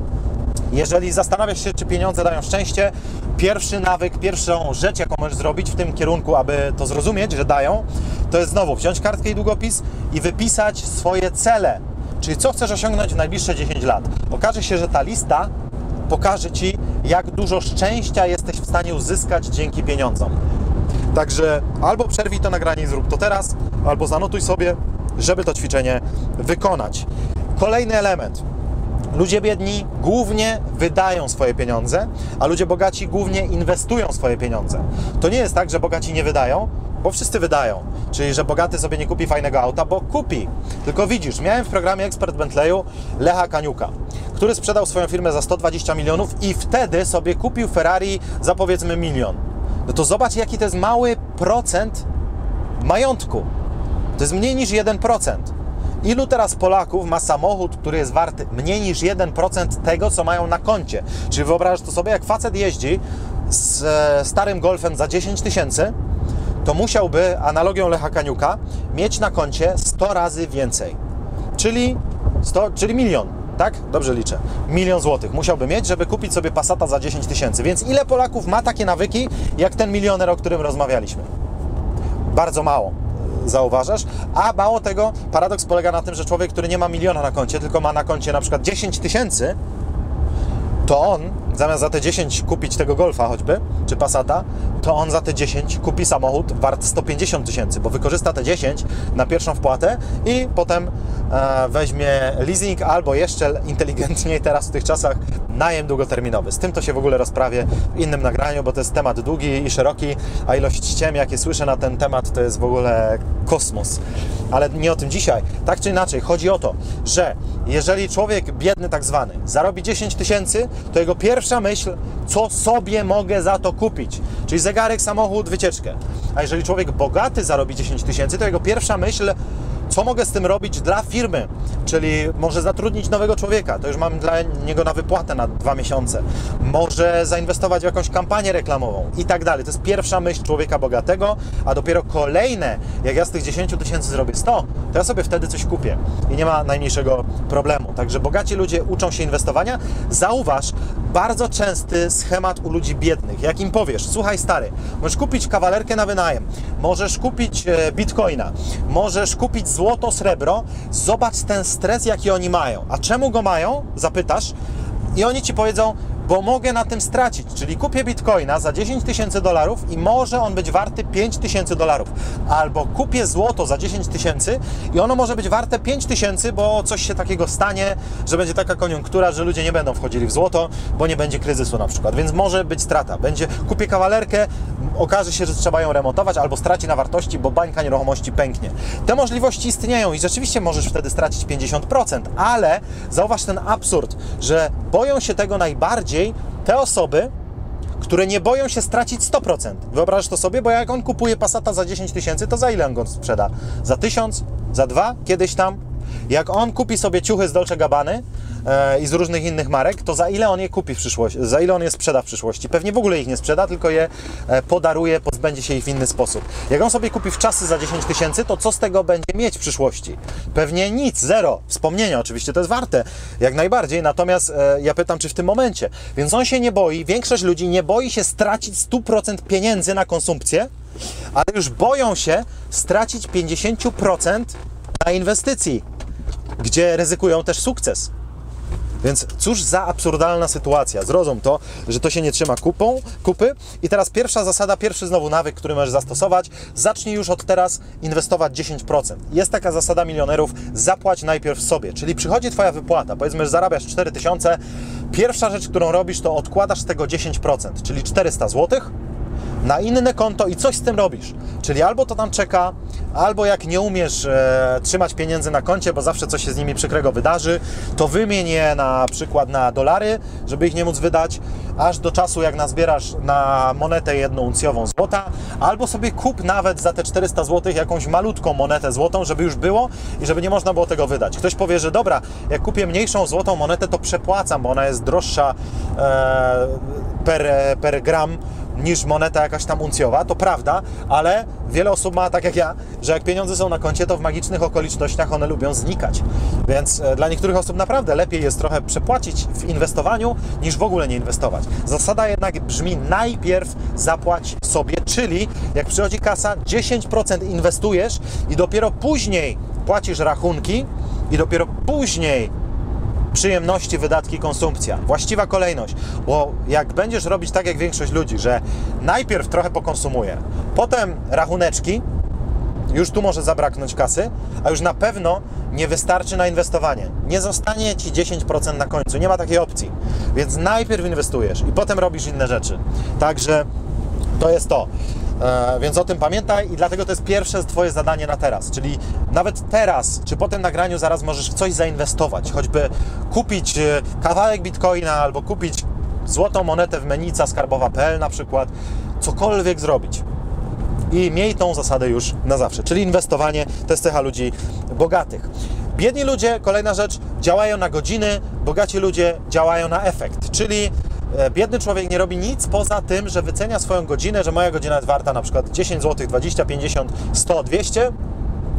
[0.72, 2.92] jeżeli zastanawiasz się, czy pieniądze dają szczęście,
[3.36, 7.84] pierwszy nawyk, pierwszą rzecz, jaką możesz zrobić w tym kierunku, aby to zrozumieć, że dają,
[8.30, 9.82] to jest znowu wziąć kartkę i długopis
[10.12, 11.80] i wypisać swoje cele.
[12.20, 14.04] Czyli co chcesz osiągnąć w najbliższe 10 lat.
[14.30, 15.48] Okaże się, że ta lista
[16.08, 20.30] pokaże Ci, jak dużo szczęścia jesteś w stanie uzyskać dzięki pieniądzom.
[21.14, 24.76] Także albo przerwij to nagranie i zrób to teraz, albo zanotuj sobie,
[25.18, 26.00] żeby to ćwiczenie
[26.38, 27.06] wykonać.
[27.58, 28.42] Kolejny element.
[29.14, 32.08] Ludzie biedni głównie wydają swoje pieniądze,
[32.40, 34.84] a ludzie bogaci głównie inwestują swoje pieniądze.
[35.20, 36.68] To nie jest tak, że bogaci nie wydają,
[37.02, 37.84] bo wszyscy wydają.
[38.16, 40.48] Czyli, że bogaty sobie nie kupi fajnego auta, bo kupi.
[40.84, 42.84] Tylko widzisz, miałem w programie Ekspert Bentleyu
[43.20, 43.88] Lecha Kaniuka,
[44.34, 49.36] który sprzedał swoją firmę za 120 milionów i wtedy sobie kupił Ferrari za powiedzmy milion.
[49.86, 52.06] No to zobacz, jaki to jest mały procent
[52.84, 53.44] majątku.
[54.16, 55.36] To jest mniej niż 1%.
[56.04, 60.58] Ilu teraz Polaków ma samochód, który jest wart mniej niż 1% tego, co mają na
[60.58, 61.02] koncie?
[61.30, 63.00] Czyli wyobrażasz to sobie, jak facet jeździ
[63.50, 65.92] z e, starym Golfem za 10 tysięcy,
[66.66, 68.58] to musiałby, analogią Lecha Kaniuka,
[68.94, 70.96] mieć na koncie 100 razy więcej.
[71.56, 71.96] Czyli,
[72.42, 73.74] 100, czyli milion, tak?
[73.92, 74.38] Dobrze liczę.
[74.68, 77.62] Milion złotych musiałby mieć, żeby kupić sobie Passata za 10 tysięcy.
[77.62, 81.22] Więc ile Polaków ma takie nawyki, jak ten milioner, o którym rozmawialiśmy?
[82.34, 82.92] Bardzo mało
[83.46, 87.30] zauważasz, a mało tego, paradoks polega na tym, że człowiek, który nie ma miliona na
[87.30, 89.54] koncie, tylko ma na koncie na przykład 10 tysięcy,
[90.86, 91.20] to on
[91.56, 94.44] zamiast za te 10 kupić tego Golfa choćby, czy Passata,
[94.82, 99.26] to on za te 10 kupi samochód wart 150 tysięcy, bo wykorzysta te 10 na
[99.26, 100.90] pierwszą wpłatę i potem
[101.30, 105.16] e, weźmie leasing albo jeszcze inteligentniej teraz w tych czasach
[105.48, 106.52] najem długoterminowy.
[106.52, 107.66] Z tym to się w ogóle rozprawię
[107.96, 110.16] w innym nagraniu, bo to jest temat długi i szeroki,
[110.46, 114.00] a ilość ściem, jakie słyszę na ten temat, to jest w ogóle kosmos.
[114.50, 115.42] Ale nie o tym dzisiaj.
[115.66, 120.68] Tak czy inaczej, chodzi o to, że jeżeli człowiek biedny tak zwany zarobi 10 tysięcy,
[120.92, 124.20] to jego pierwsza myśl, co sobie mogę za to kupić.
[124.46, 125.94] Czyli zegarek, samochód, wycieczkę.
[126.34, 129.34] A jeżeli człowiek bogaty zarobi 10 tysięcy, to jego pierwsza myśl,
[129.96, 131.48] co mogę z tym robić dla firmy,
[131.84, 136.22] czyli może zatrudnić nowego człowieka, to już mam dla niego na wypłatę na dwa miesiące,
[136.60, 139.64] może zainwestować w jakąś kampanię reklamową i tak dalej.
[139.64, 144.08] To jest pierwsza myśl człowieka bogatego, a dopiero kolejne, jak ja z tych 10 tysięcy
[144.08, 145.98] zrobię 100, to ja sobie wtedy coś kupię
[146.30, 147.92] i nie ma najmniejszego problemu.
[147.92, 149.78] Także bogaci ludzie uczą się inwestowania.
[150.10, 150.72] Zauważ,
[151.12, 153.42] bardzo częsty schemat u ludzi biednych.
[153.42, 156.46] Jak im powiesz, słuchaj stary, możesz kupić kawalerkę na wynajem,
[156.80, 158.52] możesz kupić e, bitcoina,
[158.88, 162.84] możesz kupić złoto, srebro, zobacz ten stres, jaki oni mają.
[162.88, 163.82] A czemu go mają?
[163.96, 164.52] Zapytasz
[165.16, 165.94] i oni ci powiedzą,
[166.28, 167.46] bo mogę na tym stracić.
[167.54, 172.08] Czyli kupię bitcoina za 10 tysięcy dolarów i może on być warty 5 tysięcy dolarów.
[172.48, 174.60] Albo kupię złoto za 10 tysięcy
[174.94, 178.74] i ono może być warte 5 tysięcy, bo coś się takiego stanie, że będzie taka
[178.74, 182.14] koniunktura, że ludzie nie będą wchodzili w złoto, bo nie będzie kryzysu na przykład.
[182.14, 183.18] Więc może być strata.
[183.18, 184.46] Będzie, kupię kawalerkę,
[184.98, 188.70] okaże się, że trzeba ją remontować, albo straci na wartości, bo bańka nieruchomości pęknie.
[189.06, 195.20] Te możliwości istnieją i rzeczywiście możesz wtedy stracić 50%, ale zauważ ten absurd, że boją
[195.20, 196.15] się tego najbardziej
[196.64, 197.30] te osoby,
[198.00, 199.74] które nie boją się stracić 100%.
[199.92, 200.62] Wyobrażasz to sobie?
[200.62, 203.50] Bo jak on kupuje Passata za 10 tysięcy, to za ile on go sprzeda?
[203.82, 204.44] Za 1000?
[204.72, 205.14] Za 2?
[205.24, 205.78] Kiedyś tam?
[206.30, 208.22] Jak on kupi sobie ciuchy z Dolce Gabbany
[209.00, 211.38] i z różnych innych marek, to za ile on je kupi w przyszłości?
[211.40, 212.68] Za ile on je sprzeda w przyszłości?
[212.68, 214.08] Pewnie w ogóle ich nie sprzeda, tylko je
[214.48, 216.44] e, podaruje, pozbędzie się ich w inny sposób.
[216.70, 219.56] Jak on sobie kupi w czasy za 10 tysięcy, to co z tego będzie mieć
[219.56, 220.16] w przyszłości?
[220.54, 221.60] Pewnie nic, zero.
[221.66, 223.04] Wspomnienia oczywiście to jest warte,
[223.40, 225.90] jak najbardziej, natomiast e, ja pytam, czy w tym momencie.
[226.16, 230.68] Więc on się nie boi, większość ludzi nie boi się stracić 100% pieniędzy na konsumpcję,
[231.34, 234.44] ale już boją się stracić 50%
[235.06, 235.84] na inwestycji,
[236.58, 238.10] gdzie ryzykują też sukces.
[239.04, 241.04] Więc cóż za absurdalna sytuacja.
[241.04, 243.54] Zrozum to, że to się nie trzyma kupą, kupy.
[243.82, 246.50] I teraz pierwsza zasada, pierwszy znowu nawyk, który możesz zastosować.
[246.74, 249.16] Zacznij już od teraz inwestować 10%.
[249.32, 251.92] Jest taka zasada milionerów, zapłać najpierw sobie.
[251.92, 254.58] Czyli przychodzi Twoja wypłata, powiedzmy, że zarabiasz 4000.
[255.12, 258.80] Pierwsza rzecz, którą robisz, to odkładasz z tego 10%, czyli 400 zł
[259.64, 261.34] na inne konto i coś z tym robisz.
[261.62, 262.72] Czyli albo to tam czeka
[263.14, 266.74] albo jak nie umiesz e, trzymać pieniędzy na koncie, bo zawsze coś się z nimi
[266.74, 267.60] przykrego wydarzy,
[267.96, 271.40] to wymień je na przykład na dolary, żeby ich nie móc wydać,
[271.78, 276.92] aż do czasu jak nazbierasz na monetę jedną uncjową złota, albo sobie kup nawet za
[276.92, 279.88] te 400 zł jakąś malutką monetę złotą, żeby już było
[280.20, 281.36] i żeby nie można było tego wydać.
[281.38, 285.54] Ktoś powie, że dobra, jak kupię mniejszą złotą monetę, to przepłacam, bo ona jest droższa
[285.98, 286.66] e,
[287.24, 287.46] per,
[287.80, 288.38] per gram
[288.76, 293.12] niż moneta jakaś tam uncjowa, to prawda, ale wiele osób ma tak jak ja, że
[293.12, 296.22] jak pieniądze są na koncie, to w magicznych okolicznościach one lubią znikać.
[296.68, 301.08] Więc e, dla niektórych osób naprawdę lepiej jest trochę przepłacić w inwestowaniu, niż w ogóle
[301.08, 301.64] nie inwestować.
[301.84, 308.18] Zasada jednak brzmi najpierw zapłać sobie, czyli jak przychodzi kasa, 10% inwestujesz
[308.50, 310.86] i dopiero później płacisz rachunki
[311.30, 312.50] i dopiero później
[313.36, 314.96] przyjemności, wydatki, konsumpcja.
[314.96, 315.94] Właściwa kolejność,
[316.26, 318.60] bo jak będziesz robić tak jak większość ludzi, że
[319.02, 320.36] najpierw trochę pokonsumuję,
[320.74, 322.02] potem rachuneczki,
[322.94, 324.30] już tu może zabraknąć kasy,
[324.64, 325.40] a już na pewno
[325.72, 327.10] nie wystarczy na inwestowanie.
[327.26, 329.90] Nie zostanie Ci 10% na końcu, nie ma takiej opcji.
[330.34, 332.78] Więc najpierw inwestujesz i potem robisz inne rzeczy.
[333.20, 333.64] Także
[334.40, 334.86] to jest to.
[335.40, 338.70] E, więc o tym pamiętaj i dlatego to jest pierwsze Twoje zadanie na teraz.
[338.70, 338.98] Czyli
[339.32, 342.88] nawet teraz, czy po tym nagraniu zaraz możesz w coś zainwestować, choćby
[343.30, 345.84] kupić e, kawałek bitcoina albo kupić
[346.26, 348.68] złotą monetę w menica skarbowa.pl na przykład,
[349.20, 350.22] cokolwiek zrobić.
[351.12, 352.82] I miej tą zasadę już na zawsze.
[352.82, 354.52] Czyli inwestowanie to jest cecha ludzi
[354.98, 355.50] bogatych.
[355.96, 360.50] Biedni ludzie, kolejna rzecz, działają na godziny, bogaci ludzie działają na efekt.
[360.50, 360.90] Czyli
[361.50, 365.06] biedny człowiek nie robi nic poza tym, że wycenia swoją godzinę, że moja godzina jest
[365.06, 368.12] warta na przykład 10 zł, 20, 50, 100, 200.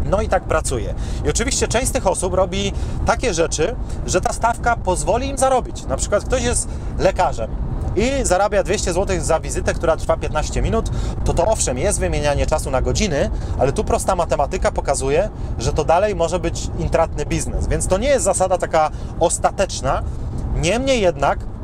[0.05, 0.93] No i tak pracuje.
[1.25, 2.73] I oczywiście część z tych osób robi
[3.05, 5.85] takie rzeczy, że ta stawka pozwoli im zarobić.
[5.85, 6.67] Na przykład ktoś jest
[6.99, 7.51] lekarzem
[7.95, 10.89] i zarabia 200 zł za wizytę, która trwa 15 minut,
[11.25, 15.83] to to owszem jest wymienianie czasu na godziny, ale tu prosta matematyka pokazuje, że to
[15.83, 17.67] dalej może być intratny biznes.
[17.67, 20.03] Więc to nie jest zasada taka ostateczna.
[20.55, 21.56] Niemniej jednak E,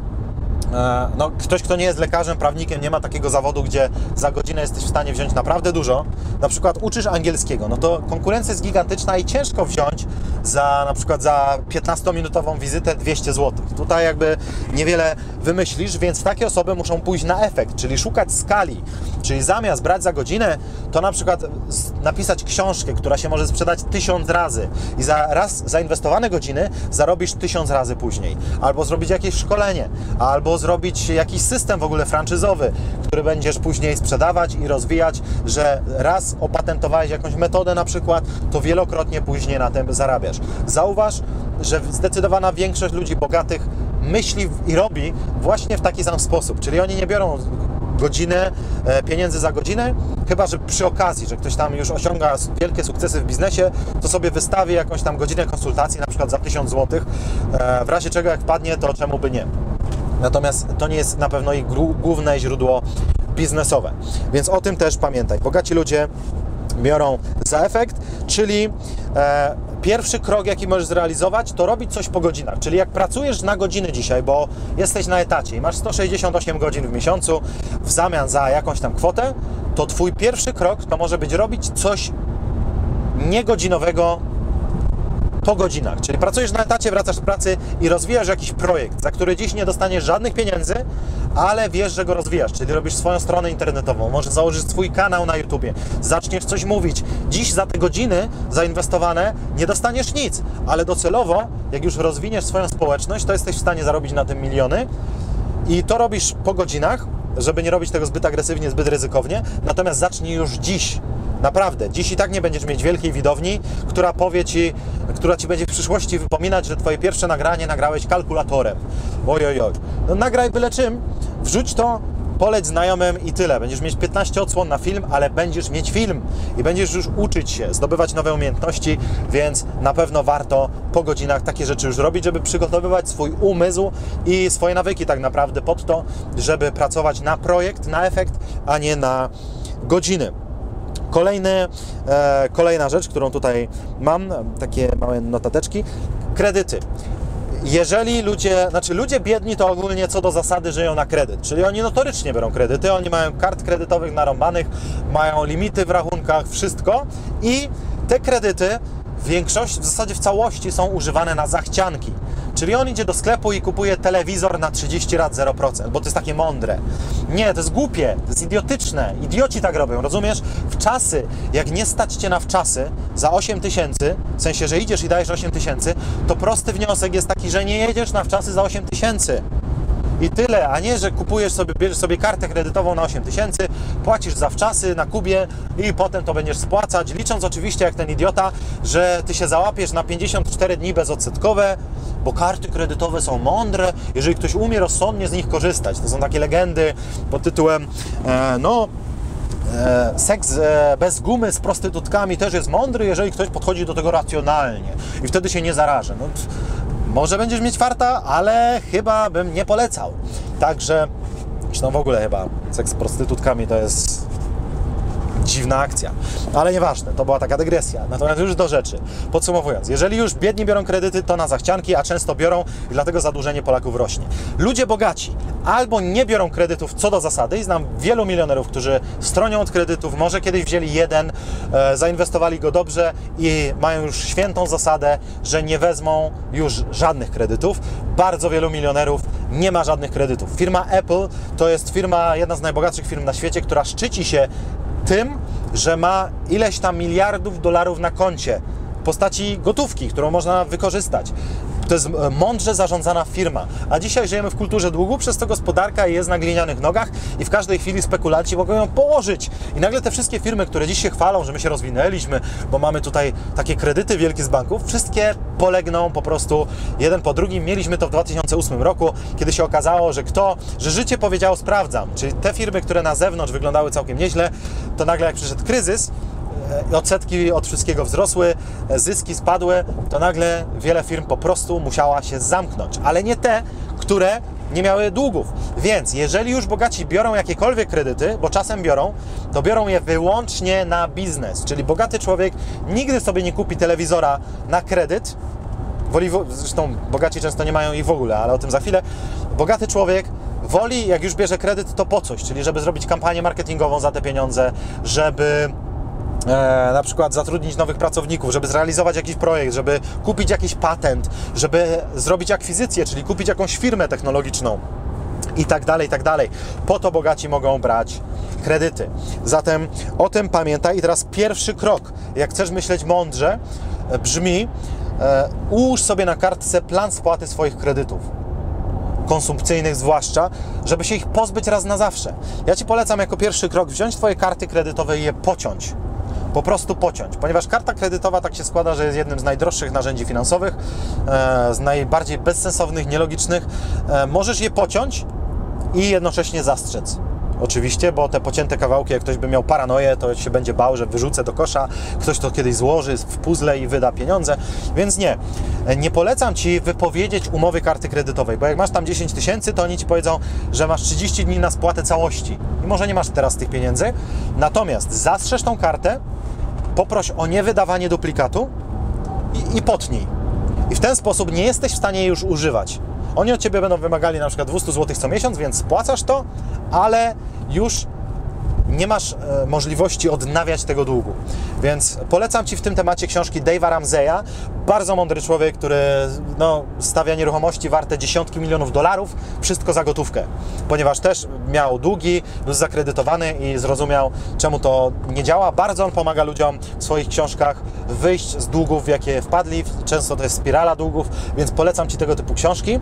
[1.17, 4.84] no, ktoś, kto nie jest lekarzem, prawnikiem, nie ma takiego zawodu, gdzie za godzinę jesteś
[4.84, 6.06] w stanie wziąć naprawdę dużo,
[6.41, 10.06] na przykład uczysz angielskiego, no to konkurencja jest gigantyczna i ciężko wziąć
[10.43, 13.51] za na przykład za 15-minutową wizytę 200 zł.
[13.77, 14.38] Tutaj jakby
[14.73, 18.84] niewiele wymyślisz, więc takie osoby muszą pójść na efekt, czyli szukać skali.
[19.21, 20.58] Czyli zamiast brać za godzinę,
[20.91, 21.43] to na przykład
[22.01, 27.69] napisać książkę, która się może sprzedać tysiąc razy i za raz zainwestowane godziny zarobisz tysiąc
[27.69, 28.38] razy później.
[28.62, 32.73] Albo zrobić jakieś szkolenie, albo zrobić jakiś system w ogóle franczyzowy,
[33.08, 39.21] który będziesz później sprzedawać i rozwijać, że raz opatentowałeś jakąś metodę na przykład, to wielokrotnie
[39.21, 40.32] później na tym zarabiasz.
[40.67, 41.21] Zauważ,
[41.61, 43.67] że zdecydowana większość ludzi bogatych
[44.01, 47.37] myśli i robi właśnie w taki sam sposób, czyli oni nie biorą
[47.99, 48.51] godzinę,
[48.85, 49.93] e, pieniędzy za godzinę,
[50.29, 54.31] chyba że przy okazji, że ktoś tam już osiąga wielkie sukcesy w biznesie, to sobie
[54.31, 56.99] wystawi jakąś tam godzinę konsultacji, na przykład za 1000 zł,
[57.53, 59.47] e, w razie czego jak padnie, to czemu by nie.
[60.21, 61.65] Natomiast to nie jest na pewno ich
[62.01, 62.81] główne źródło
[63.35, 63.91] biznesowe.
[64.33, 65.39] Więc o tym też pamiętaj.
[65.39, 66.07] Bogaci ludzie
[66.81, 67.95] biorą za efekt,
[68.27, 68.69] czyli
[69.15, 72.59] e, pierwszy krok, jaki możesz zrealizować, to robić coś po godzinach.
[72.59, 76.93] Czyli jak pracujesz na godziny dzisiaj, bo jesteś na etacie i masz 168 godzin w
[76.93, 77.41] miesiącu
[77.81, 79.33] w zamian za jakąś tam kwotę,
[79.75, 82.12] to Twój pierwszy krok to może być robić coś
[83.25, 84.19] niegodzinowego
[85.45, 86.01] po godzinach.
[86.01, 89.65] Czyli pracujesz na etacie, wracasz z pracy i rozwijasz jakiś projekt, za który dziś nie
[89.65, 90.75] dostaniesz żadnych pieniędzy,
[91.36, 95.38] ale wiesz, że go rozwijasz, czyli robisz swoją stronę internetową, może założysz swój kanał na
[95.38, 97.03] YouTubie, zaczniesz coś mówić.
[97.29, 103.25] Dziś za te godziny zainwestowane nie dostaniesz nic, ale docelowo, jak już rozwiniesz swoją społeczność,
[103.25, 104.88] to jesteś w stanie zarobić na tym miliony.
[105.67, 107.06] I to robisz po godzinach,
[107.38, 110.99] żeby nie robić tego zbyt agresywnie, zbyt ryzykownie, natomiast zacznij już dziś
[111.43, 114.73] Naprawdę, dziś i tak nie będziesz mieć wielkiej widowni, która powie ci,
[115.15, 118.77] która ci będzie w przyszłości wypominać, że twoje pierwsze nagranie nagrałeś kalkulatorem.
[119.27, 119.73] Oj, oj, oj.
[120.08, 121.01] No nagraj byle czym,
[121.43, 122.01] wrzuć to,
[122.39, 123.60] poleć znajomym i tyle.
[123.60, 126.21] Będziesz mieć 15 odsłon na film, ale będziesz mieć film
[126.58, 128.97] i będziesz już uczyć się, zdobywać nowe umiejętności,
[129.32, 133.91] więc na pewno warto po godzinach takie rzeczy już robić, żeby przygotowywać swój umysł
[134.25, 136.03] i swoje nawyki tak naprawdę pod to,
[136.38, 138.34] żeby pracować na projekt, na efekt,
[138.65, 139.29] a nie na
[139.84, 140.32] godziny.
[141.13, 141.67] Kolejny,
[142.08, 143.67] e, kolejna rzecz, którą tutaj
[143.99, 145.84] mam, takie małe notateczki,
[146.36, 146.80] kredyty.
[147.63, 151.82] Jeżeli ludzie, znaczy ludzie biedni to ogólnie co do zasady żyją na kredyt, czyli oni
[151.82, 154.67] notorycznie biorą kredyty, oni mają kart kredytowych narąbanych,
[155.12, 157.06] mają limity w rachunkach, wszystko
[157.41, 157.69] i
[158.08, 158.80] te kredyty
[159.17, 162.12] w większości, w zasadzie w całości są używane na zachcianki.
[162.55, 166.15] Czyli on idzie do sklepu i kupuje telewizor na 30 lat 0%, bo to jest
[166.15, 166.79] takie mądre.
[167.29, 169.15] Nie, to jest głupie, to jest idiotyczne.
[169.21, 170.41] Idioci tak robią, rozumiesz?
[170.69, 175.03] W czasy, jak nie stać Cię na wczasy za 8 tysięcy, w sensie, że idziesz
[175.03, 175.95] i dajesz 8 tysięcy,
[176.27, 179.41] to prosty wniosek jest taki, że nie jedziesz na wczasy za 8 tysięcy.
[180.23, 183.67] I tyle, a nie, że kupujesz sobie, bierzesz sobie kartę kredytową na 8 tysięcy,
[184.03, 188.51] płacisz za wczasy na Kubie i potem to będziesz spłacać, licząc oczywiście jak ten idiota,
[188.83, 191.77] że Ty się załapiesz na 54 dni bezodsetkowe,
[192.23, 195.99] bo karty kredytowe są mądre, jeżeli ktoś umie rozsądnie z nich korzystać.
[195.99, 196.93] To są takie legendy
[197.31, 197.88] pod tytułem,
[198.25, 198.88] e, no,
[199.75, 204.12] e, seks e, bez gumy z prostytutkami też jest mądry, jeżeli ktoś podchodzi do tego
[204.12, 206.13] racjonalnie i wtedy się nie zaraża.
[206.19, 206.25] No,
[207.13, 210.13] może będziesz mieć farta, ale chyba bym nie polecał.
[210.60, 211.08] Także,
[211.82, 214.32] no w ogóle chyba seks z prostytutkami to jest
[215.43, 216.12] dziwna akcja.
[216.53, 218.01] Ale nieważne, to była taka dygresja.
[218.10, 218.99] Natomiast już do rzeczy.
[219.32, 223.63] Podsumowując, jeżeli już biedni biorą kredyty, to na zachcianki, a często biorą i dlatego zadłużenie
[223.63, 224.25] Polaków rośnie.
[224.58, 229.62] Ludzie bogaci albo nie biorą kredytów co do zasady i znam wielu milionerów, którzy stronią
[229.62, 231.32] od kredytów, może kiedyś wzięli jeden,
[231.73, 237.79] e, zainwestowali go dobrze i mają już świętą zasadę, że nie wezmą już żadnych kredytów.
[238.17, 240.49] Bardzo wielu milionerów nie ma żadnych kredytów.
[240.56, 241.27] Firma Apple
[241.58, 244.47] to jest firma, jedna z najbogatszych firm na świecie, która szczyci się
[245.05, 245.37] tym,
[245.73, 248.61] że ma ileś tam miliardów dolarów na koncie
[249.01, 251.33] w postaci gotówki, którą można wykorzystać.
[251.87, 253.67] To jest e, mądrze zarządzana firma.
[253.89, 257.49] A dzisiaj żyjemy w kulturze długu, przez to gospodarka jest na glinianych nogach i w
[257.49, 259.49] każdej chwili spekulanci mogą ją położyć.
[259.75, 262.41] I nagle te wszystkie firmy, które dziś się chwalą, że my się rozwinęliśmy,
[262.71, 266.67] bo mamy tutaj takie kredyty wielkie z banków, wszystkie polegną po prostu
[266.99, 267.65] jeden po drugim.
[267.65, 272.09] Mieliśmy to w 2008 roku, kiedy się okazało, że kto, że życie powiedziało sprawdzam.
[272.15, 274.49] Czyli te firmy, które na zewnątrz wyglądały całkiem nieźle,
[274.97, 276.11] to nagle jak przyszedł kryzys,
[276.93, 278.54] odsetki od wszystkiego wzrosły,
[278.95, 282.99] zyski spadły, to nagle wiele firm po prostu musiała się zamknąć.
[283.04, 283.63] Ale nie te,
[283.97, 284.41] które
[284.73, 285.47] nie miały długów.
[285.78, 289.13] Więc jeżeli już bogaci biorą jakiekolwiek kredyty, bo czasem biorą,
[289.54, 291.63] to biorą je wyłącznie na biznes.
[291.63, 292.54] Czyli bogaty człowiek
[292.88, 295.38] nigdy sobie nie kupi telewizora na kredyt,
[296.12, 299.02] woli, zresztą bogaci często nie mają ich w ogóle, ale o tym za chwilę.
[299.58, 300.26] Bogaty człowiek
[300.63, 304.21] woli, jak już bierze kredyt, to po coś, czyli żeby zrobić kampanię marketingową za te
[304.21, 304.71] pieniądze,
[305.04, 305.69] żeby
[306.47, 312.01] e, na przykład zatrudnić nowych pracowników, żeby zrealizować jakiś projekt, żeby kupić jakiś patent, żeby
[312.15, 314.79] zrobić akwizycję, czyli kupić jakąś firmę technologiczną
[315.58, 316.49] i tak dalej, i tak dalej.
[316.86, 318.21] Po to bogaci mogą brać
[318.63, 319.10] kredyty.
[319.45, 320.97] Zatem o tym pamiętaj.
[320.97, 323.60] I teraz pierwszy krok, jak chcesz myśleć mądrze,
[324.10, 324.67] e, brzmi
[325.19, 328.21] e, ułóż sobie na kartce plan spłaty swoich kredytów
[329.25, 330.49] konsumpcyjnych zwłaszcza,
[330.86, 332.34] żeby się ich pozbyć raz na zawsze.
[332.67, 335.93] Ja Ci polecam jako pierwszy krok wziąć Twoje karty kredytowe i je pociąć.
[336.53, 340.25] Po prostu pociąć, ponieważ karta kredytowa tak się składa, że jest jednym z najdroższych narzędzi
[340.25, 340.75] finansowych,
[341.27, 343.65] e, z najbardziej bezsensownych, nielogicznych.
[344.09, 345.25] E, możesz je pociąć
[345.93, 347.17] i jednocześnie zastrzec.
[347.63, 351.06] Oczywiście, bo te pocięte kawałki, jak ktoś by miał paranoję, to się będzie bał, że
[351.06, 351.88] wyrzucę do kosza,
[352.19, 354.58] ktoś to kiedyś złoży w puzzle i wyda pieniądze,
[354.95, 355.38] więc nie.
[355.97, 359.97] Nie polecam Ci wypowiedzieć umowy karty kredytowej, bo jak masz tam 10 tysięcy, to oni
[359.97, 360.39] Ci powiedzą,
[360.71, 364.13] że masz 30 dni na spłatę całości i może nie masz teraz tych pieniędzy,
[364.58, 366.19] natomiast zastrzeż tą kartę,
[366.95, 368.69] poproś o niewydawanie duplikatu
[369.54, 370.42] i, i potnij.
[370.93, 372.99] I w ten sposób nie jesteś w stanie jej już używać.
[373.36, 376.45] Oni od Ciebie będą wymagali na przykład 200 zł co miesiąc, więc spłacasz to,
[376.91, 377.36] ale
[377.69, 378.06] już
[378.89, 381.33] nie masz e, możliwości odnawiać tego długu.
[381.81, 384.43] Więc polecam Ci w tym temacie książki Dave'a Ramseya.
[384.87, 385.97] Bardzo mądry człowiek, który
[386.57, 390.43] no, stawia nieruchomości warte dziesiątki milionów dolarów, wszystko za gotówkę.
[390.87, 395.71] Ponieważ też miał długi, był zakredytowany i zrozumiał, czemu to nie działa.
[395.71, 399.83] Bardzo on pomaga ludziom w swoich książkach wyjść z długów, w jakie wpadli.
[400.05, 402.99] Często to jest spirala długów, więc polecam Ci tego typu książki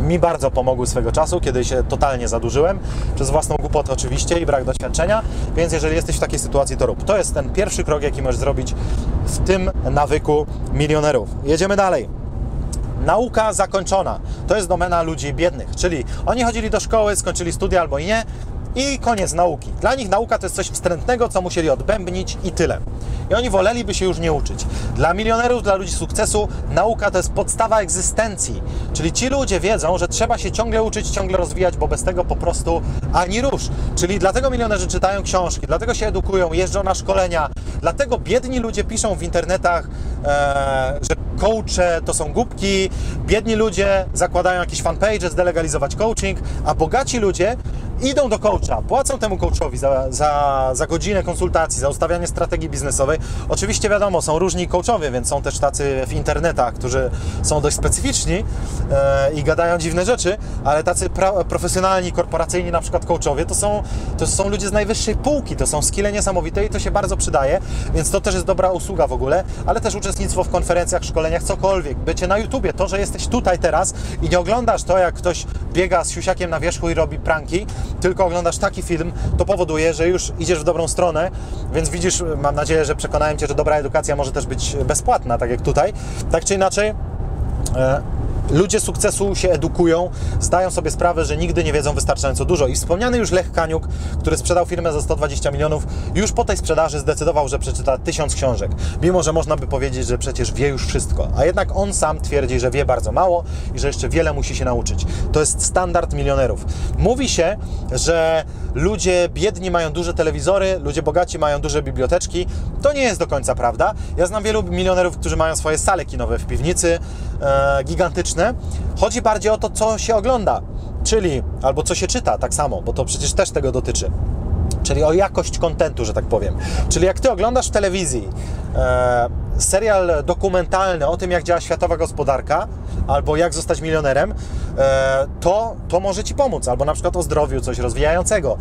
[0.00, 2.78] mi bardzo pomogły swego czasu, kiedy się totalnie zadłużyłem,
[3.14, 5.22] przez własną głupotę oczywiście i brak doświadczenia,
[5.56, 7.04] więc jeżeli jesteś w takiej sytuacji, to rób.
[7.04, 8.74] To jest ten pierwszy krok, jaki możesz zrobić
[9.24, 11.28] w tym nawyku milionerów.
[11.44, 12.08] Jedziemy dalej.
[13.06, 14.20] Nauka zakończona.
[14.46, 18.24] To jest domena ludzi biednych, czyli oni chodzili do szkoły, skończyli studia albo i nie,
[18.74, 19.70] i koniec nauki.
[19.80, 22.80] Dla nich nauka to jest coś wstrętnego, co musieli odbębnić i tyle.
[23.30, 24.66] I oni woleliby się już nie uczyć.
[24.96, 28.62] Dla milionerów, dla ludzi sukcesu nauka to jest podstawa egzystencji.
[28.92, 32.36] Czyli ci ludzie wiedzą, że trzeba się ciągle uczyć, ciągle rozwijać, bo bez tego po
[32.36, 33.68] prostu ani rusz.
[33.96, 37.48] Czyli dlatego milionerzy czytają książki, dlatego się edukują, jeżdżą na szkolenia,
[37.80, 39.88] dlatego biedni ludzie piszą w internetach,
[40.24, 42.90] e, że coache to są głupki,
[43.26, 47.56] biedni ludzie zakładają jakieś fanpage, zdelegalizować coaching, a bogaci ludzie
[48.02, 53.18] idą do coacha, płacą temu coachowi za, za, za godzinę konsultacji, za ustawianie strategii biznesowej.
[53.48, 57.10] Oczywiście wiadomo, są różni coachowie, więc są też tacy w internetach, którzy
[57.42, 58.44] są dość specyficzni
[58.90, 63.82] e, i gadają dziwne rzeczy, ale tacy pra, profesjonalni, korporacyjni na przykład coachowie to są,
[64.18, 67.60] to są ludzie z najwyższej półki, to są skille niesamowite i to się bardzo przydaje,
[67.94, 71.98] więc to też jest dobra usługa w ogóle, ale też uczestnictwo w konferencjach, szkoleniach, cokolwiek.
[71.98, 76.04] Bycie na YouTubie, to, że jesteś tutaj teraz i nie oglądasz to, jak ktoś biega
[76.04, 77.66] z siusiakiem na wierzchu i robi pranki,
[78.00, 81.30] tylko oglądasz taki film, to powoduje, że już idziesz w dobrą stronę,
[81.72, 85.50] więc widzisz, mam nadzieję, że przekonałem Cię, że dobra edukacja może też być bezpłatna, tak
[85.50, 85.92] jak tutaj.
[86.30, 86.94] Tak czy inaczej,
[87.76, 88.02] e,
[88.50, 92.66] Ludzie sukcesu się edukują, zdają sobie sprawę, że nigdy nie wiedzą wystarczająco dużo.
[92.66, 93.88] I wspomniany już Lech Kaniuk,
[94.20, 98.70] który sprzedał firmę za 120 milionów, już po tej sprzedaży zdecydował, że przeczyta tysiąc książek.
[99.02, 101.28] Mimo, że można by powiedzieć, że przecież wie już wszystko.
[101.36, 103.44] A jednak on sam twierdzi, że wie bardzo mało
[103.74, 105.06] i że jeszcze wiele musi się nauczyć.
[105.32, 106.64] To jest standard milionerów.
[106.98, 107.56] Mówi się,
[107.92, 108.44] że
[108.74, 112.46] ludzie biedni mają duże telewizory, ludzie bogaci mają duże biblioteczki.
[112.82, 113.94] To nie jest do końca prawda.
[114.16, 116.98] Ja znam wielu milionerów, którzy mają swoje sale kinowe w piwnicy,
[117.84, 118.54] gigantyczne.
[119.00, 120.60] Chodzi bardziej o to, co się ogląda,
[121.04, 124.10] czyli albo co się czyta, tak samo, bo to przecież też tego dotyczy
[124.82, 126.56] czyli o jakość kontentu, że tak powiem.
[126.88, 128.28] Czyli jak ty oglądasz w telewizji
[128.76, 129.28] e,
[129.58, 132.68] serial dokumentalny o tym, jak działa światowa gospodarka,
[133.08, 134.34] albo jak zostać milionerem, e,
[135.40, 138.56] to, to może ci pomóc, albo na przykład o zdrowiu, coś rozwijającego.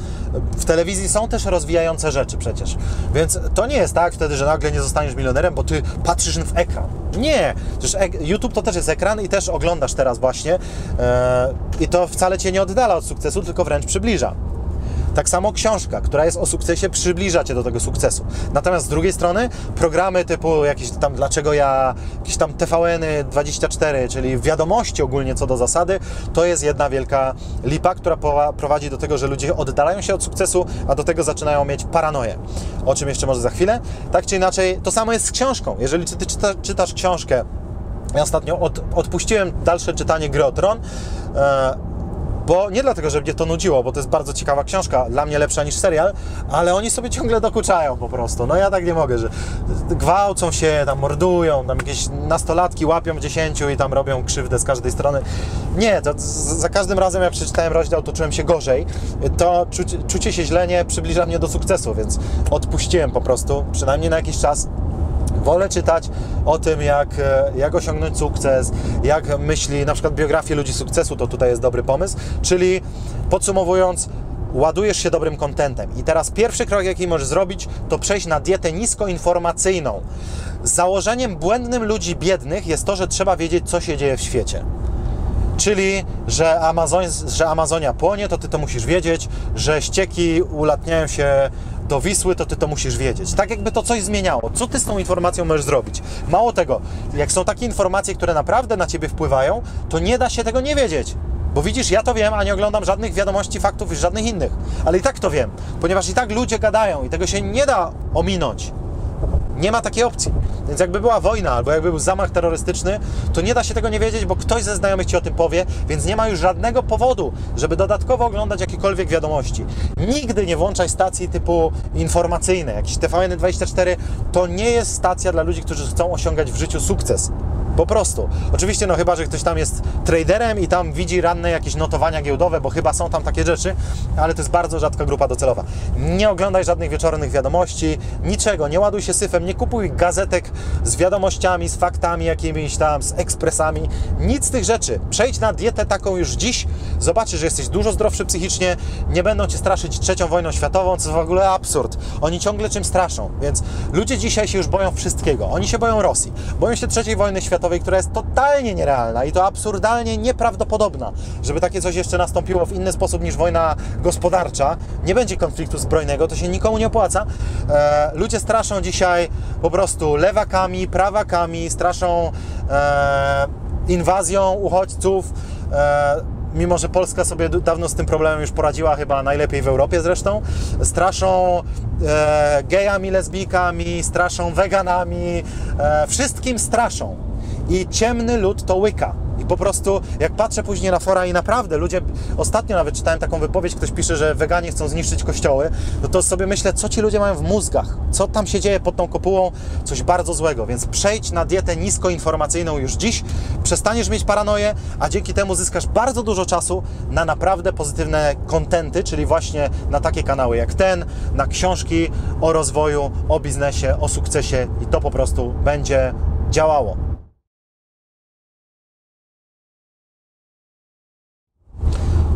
[0.58, 2.78] W telewizji są też rozwijające rzeczy przecież,
[3.14, 6.58] więc to nie jest tak wtedy, że nagle nie zostaniesz milionerem, bo ty patrzysz w
[6.58, 6.88] ekran.
[7.18, 10.60] Nie, przecież YouTube to też jest ekran i też oglądasz teraz właśnie
[11.00, 14.36] e, i to wcale cię nie oddala od sukcesu, tylko wręcz przybliża.
[15.16, 18.26] Tak samo książka, która jest o sukcesie, przybliża Cię do tego sukcesu.
[18.54, 24.38] Natomiast z drugiej strony programy typu jakieś tam, dlaczego ja, jakieś tam TVN 24, czyli
[24.38, 26.00] wiadomości ogólnie co do zasady,
[26.34, 28.18] to jest jedna wielka lipa, która
[28.58, 32.38] prowadzi do tego, że ludzie oddalają się od sukcesu, a do tego zaczynają mieć paranoję.
[32.86, 33.80] O czym jeszcze może za chwilę.
[34.12, 35.76] Tak czy inaczej, to samo jest z książką.
[35.80, 37.46] Jeżeli Ty czyta, czytasz książkę,
[38.16, 40.80] ja ostatnio od, odpuściłem dalsze czytanie Gry o Tron,
[41.36, 41.89] e,
[42.50, 45.40] bo nie dlatego, że mnie to nudziło, bo to jest bardzo ciekawa książka, dla mnie
[45.40, 46.14] lepsza niż serial,
[46.52, 48.48] ale oni sobie ciągle dokuczają po prostu.
[48.48, 49.30] No ja tak nie mogę, że
[49.90, 54.64] gwałcą się, tam mordują, tam jakieś nastolatki łapią w dziesięciu i tam robią krzywdę z
[54.64, 55.22] każdej strony.
[55.78, 58.86] Nie, to za każdym razem jak przeczytałem rozdział, to czułem się gorzej.
[59.38, 62.20] To czucie, czucie się źle nie przybliża mnie do sukcesu, więc
[62.52, 64.68] odpuściłem po prostu, przynajmniej na jakiś czas
[65.44, 66.10] Wolę czytać
[66.46, 68.72] o tym, jak, e, jak osiągnąć sukces,
[69.04, 72.18] jak myśli, na przykład biografię ludzi sukcesu, to tutaj jest dobry pomysł.
[72.42, 72.82] Czyli
[73.30, 74.10] podsumowując,
[74.54, 75.90] ładujesz się dobrym kontentem.
[75.98, 80.02] I teraz pierwszy krok, jaki możesz zrobić, to przejść na dietę niskoinformacyjną.
[80.64, 84.64] Założeniem błędnym ludzi biednych jest to, że trzeba wiedzieć, co się dzieje w świecie.
[85.58, 91.50] Czyli, że, Amazon, że Amazonia płonie, to ty to musisz wiedzieć, że ścieki ulatniają się
[91.90, 93.34] do Wisły, to ty to musisz wiedzieć.
[93.34, 94.52] Tak jakby to coś zmieniało.
[94.54, 96.02] Co ty z tą informacją możesz zrobić?
[96.28, 96.82] Mało tego,
[97.14, 100.76] jak są takie informacje, które naprawdę na ciebie wpływają, to nie da się tego nie
[100.76, 101.16] wiedzieć.
[101.54, 104.52] Bo widzisz, ja to wiem, a nie oglądam żadnych wiadomości, faktów i żadnych innych.
[104.86, 107.92] Ale i tak to wiem, ponieważ i tak ludzie gadają i tego się nie da
[108.14, 108.72] ominąć.
[109.60, 110.32] Nie ma takiej opcji.
[110.68, 113.00] Więc jakby była wojna albo jakby był zamach terrorystyczny,
[113.34, 115.66] to nie da się tego nie wiedzieć, bo ktoś ze znajomych ci o tym powie,
[115.88, 119.66] więc nie ma już żadnego powodu, żeby dodatkowo oglądać jakiekolwiek wiadomości.
[119.98, 122.74] Nigdy nie włączaj stacji typu informacyjne.
[122.74, 123.96] Jakiś TVN24
[124.32, 127.32] to nie jest stacja dla ludzi, którzy chcą osiągać w życiu sukces.
[127.80, 128.30] Po prostu.
[128.54, 132.62] Oczywiście, no chyba, że ktoś tam jest traderem i tam widzi ranne jakieś notowania giełdowe,
[132.62, 133.76] bo chyba są tam takie rzeczy,
[134.18, 135.64] ale to jest bardzo rzadka grupa docelowa.
[135.98, 140.52] Nie oglądaj żadnych wieczornych wiadomości, niczego, nie ładuj się syfem, nie kupuj gazetek
[140.84, 145.00] z wiadomościami, z faktami jakimiś tam, z ekspresami, nic z tych rzeczy.
[145.10, 146.68] Przejdź na dietę taką już dziś,
[147.00, 148.78] zobaczysz, że jesteś dużo zdrowszy psychicznie,
[149.10, 151.98] nie będą Cię straszyć trzecią wojną światową, co w ogóle absurd.
[152.22, 153.64] Oni ciągle czym straszą, więc
[153.94, 155.50] ludzie dzisiaj się już boją wszystkiego.
[155.50, 159.46] Oni się boją Rosji, boją się trzeciej wojny światowej, która jest totalnie nierealna i to
[159.46, 161.12] absurdalnie nieprawdopodobna,
[161.44, 164.78] żeby takie coś jeszcze nastąpiło w inny sposób niż wojna gospodarcza.
[165.04, 167.26] Nie będzie konfliktu zbrojnego, to się nikomu nie opłaca.
[167.70, 169.30] E, ludzie straszą dzisiaj
[169.62, 172.32] po prostu lewakami, prawakami, straszą
[172.70, 173.48] e,
[173.88, 175.34] inwazją uchodźców.
[175.72, 180.02] E, mimo że Polska sobie dawno z tym problemem już poradziła, chyba najlepiej w Europie
[180.02, 180.42] zresztą,
[180.84, 181.62] straszą
[182.08, 185.44] e, gejami, lesbijkami, straszą weganami,
[185.80, 187.29] e, wszystkim straszą
[187.70, 189.16] i ciemny lud to łyka.
[189.40, 192.02] I po prostu jak patrzę później na fora i naprawdę ludzie,
[192.38, 195.70] ostatnio nawet czytałem taką wypowiedź, ktoś pisze, że weganie chcą zniszczyć kościoły,
[196.02, 198.96] no to sobie myślę, co ci ludzie mają w mózgach, co tam się dzieje pod
[198.96, 199.52] tą kopułą,
[199.84, 203.24] coś bardzo złego, więc przejdź na dietę niskoinformacyjną już dziś,
[203.64, 209.26] przestaniesz mieć paranoję, a dzięki temu zyskasz bardzo dużo czasu na naprawdę pozytywne kontenty, czyli
[209.26, 212.12] właśnie na takie kanały jak ten, na książki
[212.42, 216.14] o rozwoju, o biznesie, o sukcesie i to po prostu będzie
[216.50, 217.09] działało.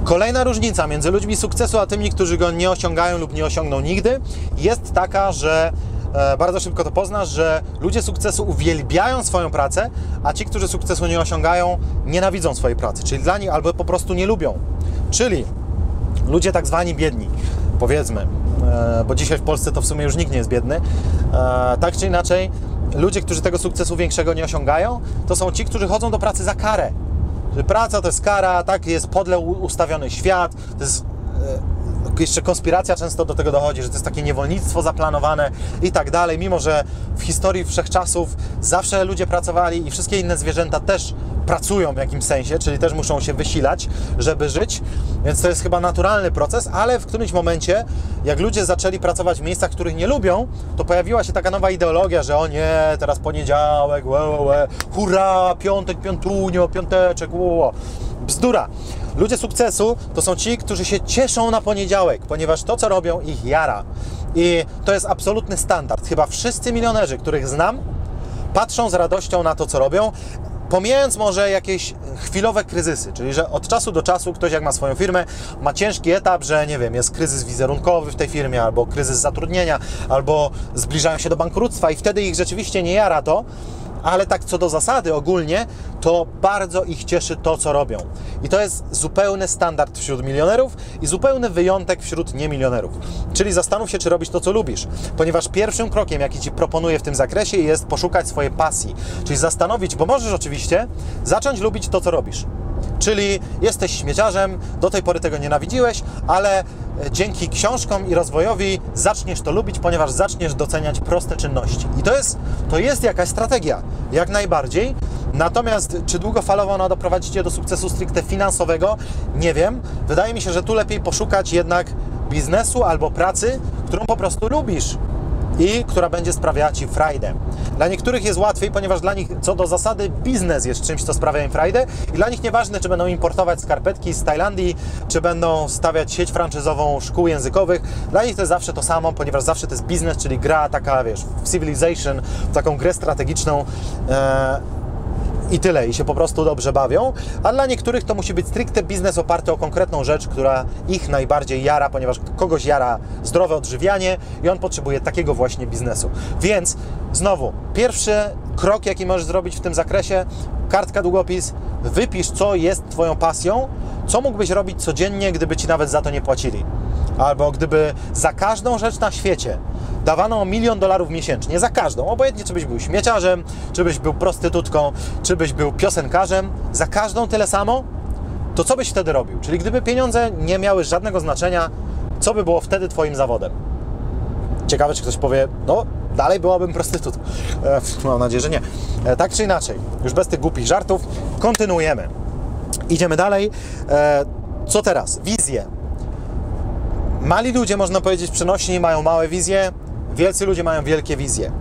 [0.04, 4.20] Kolejna różnica między ludźmi sukcesu a tymi, którzy go nie osiągają lub nie osiągną nigdy,
[4.58, 5.72] jest taka, że
[6.14, 9.90] e, bardzo szybko to poznasz, że ludzie sukcesu uwielbiają swoją pracę,
[10.24, 14.14] a ci, którzy sukcesu nie osiągają, nienawidzą swojej pracy, czyli dla nich albo po prostu
[14.14, 14.60] nie lubią.
[15.12, 15.46] Czyli
[16.28, 17.30] ludzie tak zwani biedni,
[17.80, 18.28] powiedzmy,
[19.02, 20.76] e, bo dzisiaj w Polsce to w sumie już nikt nie jest biedny,
[21.34, 22.52] e, tak czy inaczej,
[22.96, 26.56] ludzie, którzy tego sukcesu większego nie osiągają, to są ci, którzy chodzą do pracy za
[26.56, 26.92] karę.
[27.68, 31.73] Praca to jest kara, tak jest podle ustawiony świat, to jest e,
[32.20, 35.52] jeszcze konspiracja często do tego dochodzi, że to jest takie niewolnictwo zaplanowane
[35.82, 36.84] i tak dalej, mimo że
[37.16, 41.14] w historii wszechczasów zawsze ludzie pracowali i wszystkie inne zwierzęta też
[41.46, 44.82] pracują w jakimś sensie, czyli też muszą się wysilać, żeby żyć,
[45.26, 47.86] więc to jest chyba naturalny proces, ale w którymś momencie,
[48.26, 50.48] jak ludzie zaczęli pracować w miejscach, których nie lubią,
[50.78, 55.56] to pojawiła się taka nowa ideologia, że o nie, teraz poniedziałek, łe, łe, łe, hurra,
[55.60, 57.74] piątek, piątunio, piąteczek, ło.
[58.28, 58.70] Bzdura.
[59.18, 63.46] Ludzie sukcesu to są ci, którzy się cieszą na poniedziałek, ponieważ to, co robią, ich
[63.46, 63.84] jara.
[64.36, 66.08] I to jest absolutny standard.
[66.08, 67.80] Chyba wszyscy milionerzy, których znam,
[68.54, 70.12] patrzą z radością na to, co robią,
[70.70, 74.96] pomijając może jakieś chwilowe kryzysy, czyli że od czasu do czasu ktoś jak ma swoją
[74.96, 75.26] firmę,
[75.62, 79.80] ma ciężki etap, że nie wiem, jest kryzys wizerunkowy w tej firmie, albo kryzys zatrudnienia,
[80.10, 83.44] albo zbliżają się do bankructwa i wtedy ich rzeczywiście nie jara to,
[84.04, 85.66] ale tak co do zasady ogólnie,
[86.02, 87.98] to bardzo ich cieszy to, co robią.
[88.44, 92.92] I to jest zupełny standard wśród milionerów i zupełny wyjątek wśród niemilionerów.
[93.34, 94.88] Czyli zastanów się, czy robisz to, co lubisz,
[95.18, 98.96] ponieważ pierwszym krokiem, jaki Ci proponuję w tym zakresie, jest poszukać swojej pasji.
[99.24, 100.88] Czyli zastanowić, bo możesz oczywiście
[101.24, 102.46] zacząć lubić to, co robisz.
[103.00, 106.64] Czyli jesteś śmieciarzem, do tej pory tego nienawidziłeś, ale e,
[107.12, 111.88] dzięki książkom i rozwojowi zaczniesz to lubić, ponieważ zaczniesz doceniać proste czynności.
[112.00, 112.38] I to jest,
[112.70, 113.82] to jest jakaś strategia,
[114.12, 114.96] jak najbardziej.
[115.34, 118.98] Natomiast czy długofalowo ona doprowadzi Cię do sukcesu stricte finansowego?
[119.36, 119.82] Nie wiem.
[120.08, 121.88] Wydaje mi się, że tu lepiej poszukać jednak
[122.30, 124.98] biznesu albo pracy, którą po prostu lubisz
[125.60, 127.34] i która będzie sprawiała Ci frajdę.
[127.78, 131.44] Dla niektórych jest łatwiej, ponieważ dla nich co do zasady biznes jest czymś, co sprawia
[131.44, 134.76] im frajdę i dla nich nieważne, czy będą importować skarpetki z Tajlandii,
[135.08, 137.82] czy będą stawiać sieć franczyzową szkół językowych.
[138.12, 141.04] Dla nich to jest zawsze to samo, ponieważ zawsze to jest biznes, czyli gra taka,
[141.04, 142.22] wiesz, w Civilization,
[142.54, 143.66] taką grę strategiczną.
[144.10, 144.83] E,
[145.52, 147.14] i tyle, i się po prostu dobrze bawią,
[147.44, 151.64] a dla niektórych to musi być stricte biznes oparty o konkretną rzecz, która ich najbardziej
[151.64, 156.10] jara, ponieważ kogoś jara zdrowe odżywianie i on potrzebuje takiego właśnie biznesu.
[156.42, 156.78] Więc
[157.14, 158.16] znowu, pierwszy
[158.56, 160.26] krok, jaki możesz zrobić w tym zakresie,
[160.70, 163.68] kartka, długopis, wypisz, co jest Twoją pasją,
[164.08, 166.66] co mógłbyś robić codziennie, gdyby Ci nawet za to nie płacili.
[167.18, 169.58] Albo gdyby za każdą rzecz na świecie
[170.06, 173.44] dawano milion dolarów miesięcznie, za każdą, obojętnie czy byś był śmieciarzem,
[173.74, 174.92] czy byś był prostytutką,
[175.24, 177.84] czy byś był piosenkarzem, za każdą tyle samo,
[178.56, 179.40] to co byś wtedy robił?
[179.40, 181.70] Czyli gdyby pieniądze nie miały żadnego znaczenia,
[182.20, 183.52] co by było wtedy Twoim zawodem?
[184.68, 185.86] Ciekawe, czy ktoś powie, no
[186.16, 187.22] dalej byłabym prostytutką.
[187.66, 188.62] E, mam nadzieję, że nie.
[189.06, 191.08] E, tak czy inaczej, już bez tych głupich żartów,
[191.40, 192.08] kontynuujemy.
[192.90, 193.52] Idziemy dalej.
[193.90, 194.26] E,
[194.68, 195.20] co teraz?
[195.24, 195.66] Wizje.
[197.24, 199.72] Mali ludzie, można powiedzieć, przenośni mają małe wizje,
[200.16, 201.52] wielcy ludzie mają wielkie wizje,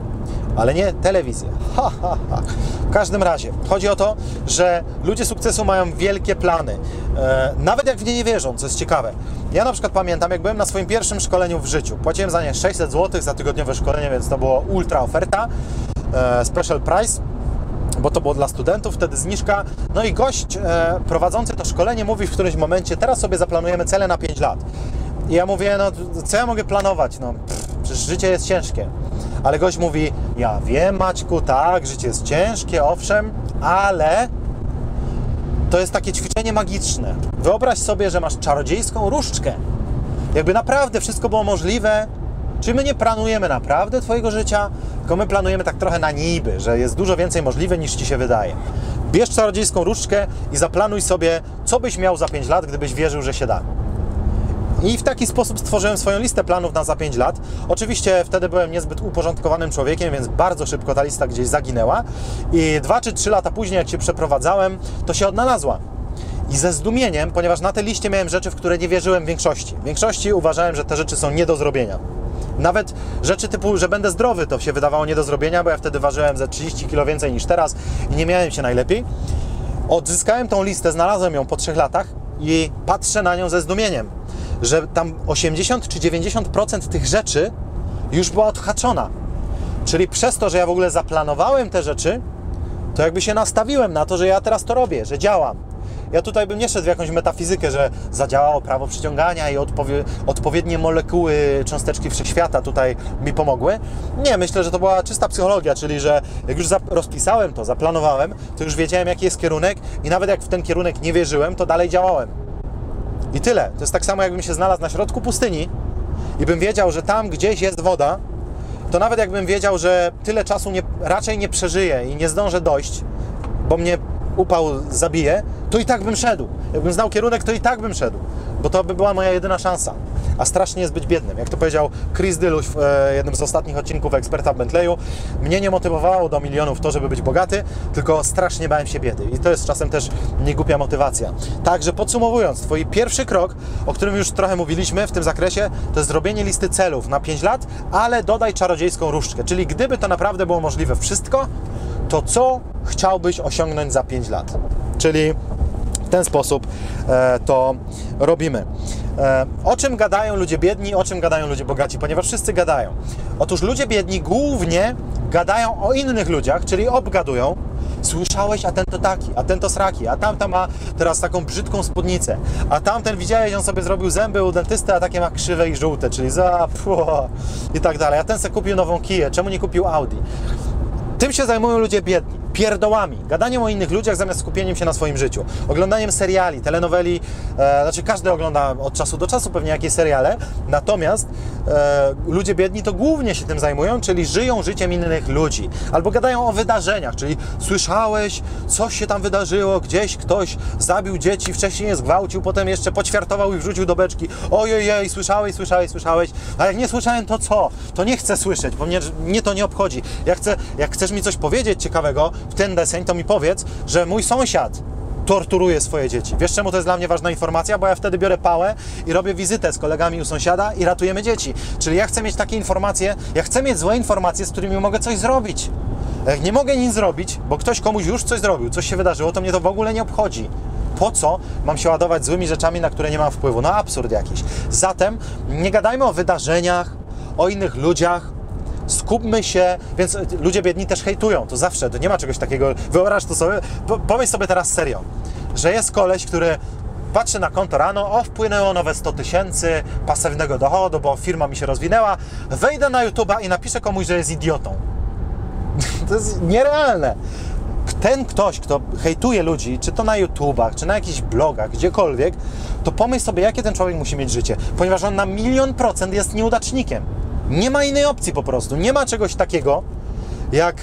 [0.57, 1.49] ale nie telewizję.
[1.77, 2.43] Ha, ha, ha.
[2.91, 6.79] W każdym razie, chodzi o to, że ludzie sukcesu mają wielkie plany,
[7.17, 9.13] e, nawet jak w nie nie wierzą, co jest ciekawe.
[9.53, 12.55] Ja na przykład pamiętam, jak byłem na swoim pierwszym szkoleniu w życiu, płaciłem za nie
[12.55, 15.49] 600 zł za tygodniowe szkolenie, więc to było ultra oferta,
[16.15, 17.23] e, special price,
[17.99, 19.65] bo to było dla studentów, wtedy zniżka.
[19.95, 24.09] No i gość e, prowadzący to szkolenie mówi w którymś momencie, teraz sobie zaplanujemy cele
[24.09, 24.59] na 5 lat.
[25.33, 25.85] I ja mówię, no
[26.25, 27.19] co ja mogę planować?
[27.19, 28.89] No pff, przecież życie jest ciężkie.
[29.43, 34.29] Ale gość mówi, ja wiem Maćku, tak, życie jest ciężkie, owszem, ale
[35.71, 37.15] to jest takie ćwiczenie magiczne.
[37.39, 39.53] Wyobraź sobie, że masz czarodziejską różdżkę.
[40.35, 42.07] Jakby naprawdę wszystko było możliwe,
[42.61, 44.71] czy my nie planujemy naprawdę Twojego życia,
[45.01, 48.19] tylko my planujemy tak trochę na niby, że jest dużo więcej możliwe niż Ci się
[48.19, 48.57] wydaje.
[49.13, 53.35] Bierz czarodziejską różdżkę i zaplanuj sobie, co byś miał za 5 lat, gdybyś wierzył, że
[53.35, 53.63] się da.
[54.83, 57.41] I w taki sposób stworzyłem swoją listę planów na za 5 lat.
[57.69, 62.05] Oczywiście wtedy byłem niezbyt uporządkowanym człowiekiem, więc bardzo szybko ta lista gdzieś zaginęła.
[62.53, 65.79] I 2 czy 3 lata później, jak się przeprowadzałem, to się odnalazła.
[66.51, 69.75] I ze zdumieniem, ponieważ na tej liście miałem rzeczy, w które nie wierzyłem w większości.
[69.77, 71.99] W większości uważałem, że te rzeczy są nie do zrobienia.
[72.59, 76.01] Nawet rzeczy typu, że będę zdrowy, to się wydawało nie do zrobienia, bo ja wtedy
[76.01, 77.75] ważyłem ze 30 kg więcej niż teraz
[78.11, 79.05] i nie miałem się najlepiej.
[79.89, 82.07] Odzyskałem tą listę, znalazłem ją po 3 latach
[82.41, 84.11] i patrzę na nią ze zdumieniem,
[84.63, 87.51] że tam 80 czy 90% tych rzeczy
[88.13, 89.11] już była odhaczona.
[89.85, 92.21] Czyli przez to, że ja w ogóle zaplanowałem te rzeczy,
[92.95, 95.57] to jakby się nastawiłem na to, że ja teraz to robię, że działam.
[96.13, 100.79] Ja tutaj bym nie szedł w jakąś metafizykę, że zadziałało prawo przyciągania i odpowie, odpowiednie
[100.79, 101.35] molekuły,
[101.65, 103.79] cząsteczki wszechświata tutaj mi pomogły.
[104.25, 108.65] Nie, myślę, że to była czysta psychologia, czyli że jak już rozpisałem to, zaplanowałem, to
[108.65, 111.89] już wiedziałem, jaki jest kierunek i nawet jak w ten kierunek nie wierzyłem, to dalej
[111.89, 112.52] działałem.
[113.35, 113.71] I tyle.
[113.75, 115.69] To jest tak samo, jakbym się znalazł na środku pustyni
[116.41, 118.19] i bym wiedział, że tam gdzieś jest woda,
[118.91, 123.05] to nawet jakbym wiedział, że tyle czasu nie, raczej nie przeżyję i nie zdążę dojść,
[123.69, 123.99] bo mnie
[124.37, 126.49] upał zabije, to i tak bym szedł.
[126.75, 128.19] Jakbym znał kierunek, to i tak bym szedł,
[128.63, 129.95] bo to by była moja jedyna szansa.
[130.39, 131.39] A strasznie jest być biednym.
[131.39, 134.99] Jak to powiedział Chris Dyluś w e, jednym z ostatnich odcinków Eksperta w Bentleyu,
[135.43, 139.25] mnie nie motywowało do milionów to, żeby być bogaty, tylko strasznie bałem się biedy.
[139.25, 140.09] I to jest czasem też
[140.45, 141.33] niegłupia motywacja.
[141.65, 143.55] Także podsumowując, Twój pierwszy krok,
[143.87, 147.43] o którym już trochę mówiliśmy w tym zakresie, to jest zrobienie listy celów na 5
[147.43, 149.45] lat, ale dodaj czarodziejską różdżkę.
[149.45, 151.47] Czyli gdyby to naprawdę było możliwe wszystko,
[152.09, 154.59] to co chciałbyś osiągnąć za 5 lat?
[154.99, 155.35] Czyli
[156.13, 156.67] ten sposób
[157.09, 157.75] e, to
[158.19, 158.65] robimy.
[159.19, 161.99] E, o czym gadają ludzie biedni, o czym gadają ludzie bogaci?
[161.99, 162.91] Ponieważ wszyscy gadają.
[163.39, 164.95] Otóż ludzie biedni głównie
[165.31, 167.57] gadają o innych ludziach, czyli obgadują.
[168.03, 171.83] Słyszałeś, a ten to taki, a ten to sraki, a tamta ma teraz taką brzydką
[171.83, 172.37] spódnicę,
[172.71, 176.11] a tamten widziałeś, on sobie zrobił zęby u dentysty, a takie ma krzywe i żółte,
[176.11, 177.29] czyli za pło,
[177.75, 178.21] i tak dalej.
[178.21, 180.17] A ten sobie kupił nową kiję, czemu nie kupił Audi?
[181.23, 185.17] Tym się zajmują ludzie biedni, pierdołami, gadaniem o innych ludziach zamiast skupieniem się na swoim
[185.17, 187.21] życiu, oglądaniem seriali, telenoweli,
[187.59, 190.37] e, znaczy każdy ogląda od czasu do czasu pewnie jakieś seriale,
[190.69, 191.29] natomiast
[191.69, 196.47] e, ludzie biedni to głównie się tym zajmują, czyli żyją życiem innych ludzi, albo gadają
[196.47, 202.43] o wydarzeniach, czyli słyszałeś, coś się tam wydarzyło, gdzieś ktoś zabił dzieci, wcześniej je zgwałcił,
[202.43, 207.27] potem jeszcze poćwiartował i wrzucił do beczki, ojej, słyszałeś, słyszałeś, słyszałeś, a jak nie słyszałem,
[207.27, 207.71] to co?
[207.95, 210.03] To nie chcę słyszeć, bo mnie, mnie to nie obchodzi.
[210.27, 214.07] Ja chcę, jak chcesz mi coś powiedzieć ciekawego w ten deseń, to mi powiedz, że
[214.07, 214.83] mój sąsiad
[215.27, 216.35] torturuje swoje dzieci.
[216.39, 217.79] Wiesz czemu to jest dla mnie ważna informacja?
[217.79, 218.75] Bo ja wtedy biorę pałę
[219.07, 221.55] i robię wizytę z kolegami u sąsiada i ratujemy dzieci.
[221.79, 225.19] Czyli ja chcę mieć takie informacje, ja chcę mieć złe informacje, z którymi mogę coś
[225.19, 225.71] zrobić.
[226.27, 229.41] Jak nie mogę nic zrobić, bo ktoś komuś już coś zrobił, coś się wydarzyło, to
[229.41, 230.49] mnie to w ogóle nie obchodzi.
[230.99, 233.63] Po co mam się ładować złymi rzeczami, na które nie mam wpływu?
[233.63, 234.45] No absurd jakiś.
[234.71, 236.97] Zatem nie gadajmy o wydarzeniach,
[237.39, 238.32] o innych ludziach,
[238.93, 243.25] skupmy się, więc ludzie biedni też hejtują, to zawsze, to nie ma czegoś takiego, wyobraź
[243.25, 245.01] to sobie, po, pomyśl sobie teraz serio,
[245.57, 246.59] że jest koleś, który
[247.13, 251.67] patrzy na konto rano, o wpłynęło nowe 100 tysięcy pasywnego dochodu, bo firma mi się
[251.67, 252.17] rozwinęła,
[252.51, 254.77] wejdę na YouTube'a i napiszę komuś, że jest idiotą.
[256.09, 257.15] to jest nierealne.
[258.01, 262.35] Ten ktoś, kto hejtuje ludzi, czy to na YouTubach, czy na jakichś blogach, gdziekolwiek,
[262.85, 266.35] to pomyśl sobie, jakie ten człowiek musi mieć życie, ponieważ on na milion procent jest
[266.35, 267.22] nieudacznikiem.
[267.53, 268.77] Nie ma innej opcji po prostu.
[268.77, 269.83] Nie ma czegoś takiego
[270.53, 270.77] jak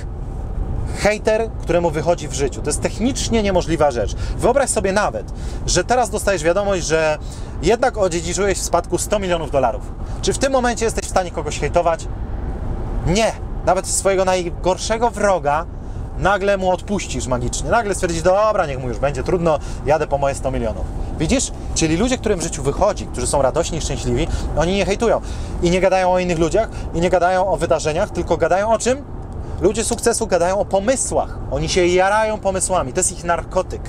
[0.98, 2.62] hejter, któremu wychodzi w życiu.
[2.62, 4.16] To jest technicznie niemożliwa rzecz.
[4.38, 5.34] Wyobraź sobie nawet,
[5.66, 7.18] że teraz dostajesz wiadomość, że
[7.62, 9.82] jednak odziedziczyłeś w spadku 100 milionów dolarów.
[10.22, 12.08] Czy w tym momencie jesteś w stanie kogoś hejtować?
[13.08, 13.32] Nie.
[13.66, 15.66] Nawet swojego najgorszego wroga
[16.20, 17.70] nagle mu odpuścisz magicznie.
[17.70, 20.86] Nagle stwierdzisz, dobra, niech mu już będzie trudno, jadę po moje 100 milionów.
[21.20, 21.52] Widzisz?
[21.76, 25.22] Czyli ludzie, którym w życiu wychodzi, którzy są radośni i szczęśliwi, oni nie hejtują.
[25.62, 29.04] I nie gadają o innych ludziach, i nie gadają o wydarzeniach, tylko gadają o czym?
[29.62, 31.38] Ludzie sukcesu gadają o pomysłach.
[31.52, 32.94] Oni się jarają pomysłami.
[32.94, 33.82] To jest ich narkotyk.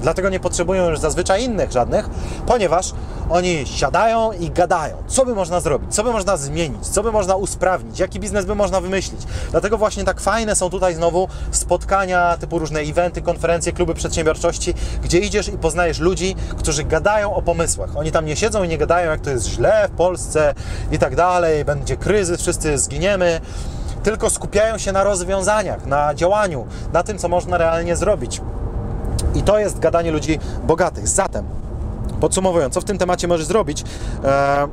[0.00, 2.10] Dlatego nie potrzebują już zazwyczaj innych żadnych,
[2.46, 2.92] ponieważ
[3.30, 7.36] oni siadają i gadają, co by można zrobić, co by można zmienić, co by można
[7.36, 9.20] usprawnić, jaki biznes by można wymyślić.
[9.50, 15.18] Dlatego właśnie tak fajne są tutaj znowu spotkania, typu różne eventy, konferencje, kluby przedsiębiorczości, gdzie
[15.18, 17.96] idziesz i poznajesz ludzi, którzy gadają o pomysłach.
[17.96, 20.54] Oni tam nie siedzą i nie gadają, jak to jest źle w Polsce
[20.92, 23.40] i tak dalej, będzie kryzys, wszyscy zginiemy
[24.02, 28.40] tylko skupiają się na rozwiązaniach, na działaniu, na tym, co można realnie zrobić.
[29.34, 31.08] I to jest gadanie ludzi bogatych.
[31.08, 31.44] Zatem,
[32.20, 33.84] podsumowując, co w tym temacie możesz zrobić?
[34.24, 34.68] E,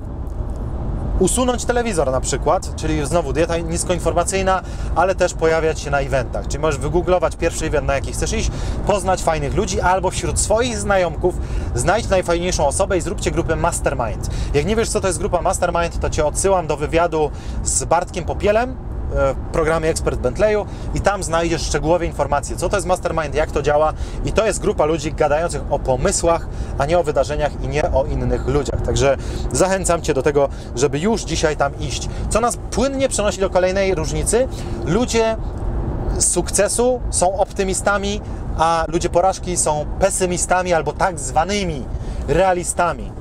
[1.20, 4.62] usunąć telewizor na przykład, czyli znowu dieta niskoinformacyjna,
[4.96, 6.48] ale też pojawiać się na eventach.
[6.48, 8.52] Czyli możesz wygooglować pierwszy event, na jaki chcesz iść,
[8.88, 11.36] poznać fajnych ludzi, albo wśród swoich znajomków
[11.76, 14.30] znajdź najfajniejszą osobę i zróbcie grupę Mastermind.
[14.54, 17.32] Jak nie wiesz, co to jest grupa Mastermind, to Cię odsyłam do wywiadu
[17.64, 18.76] z Bartkiem Popielem,
[19.16, 23.62] w programie Ekspert Bentleyu i tam znajdziesz szczegółowe informacje, co to jest Mastermind, jak to
[23.62, 23.94] działa
[24.26, 26.48] i to jest grupa ludzi gadających o pomysłach,
[26.78, 28.82] a nie o wydarzeniach i nie o innych ludziach.
[28.82, 29.18] Także
[29.52, 32.10] zachęcam Cię do tego, żeby już dzisiaj tam iść.
[32.30, 34.48] Co nas płynnie przenosi do kolejnej różnicy.
[34.86, 35.38] Ludzie
[36.20, 38.22] sukcesu są optymistami,
[38.58, 41.86] a ludzie porażki są pesymistami albo tak zwanymi
[42.28, 43.12] realistami.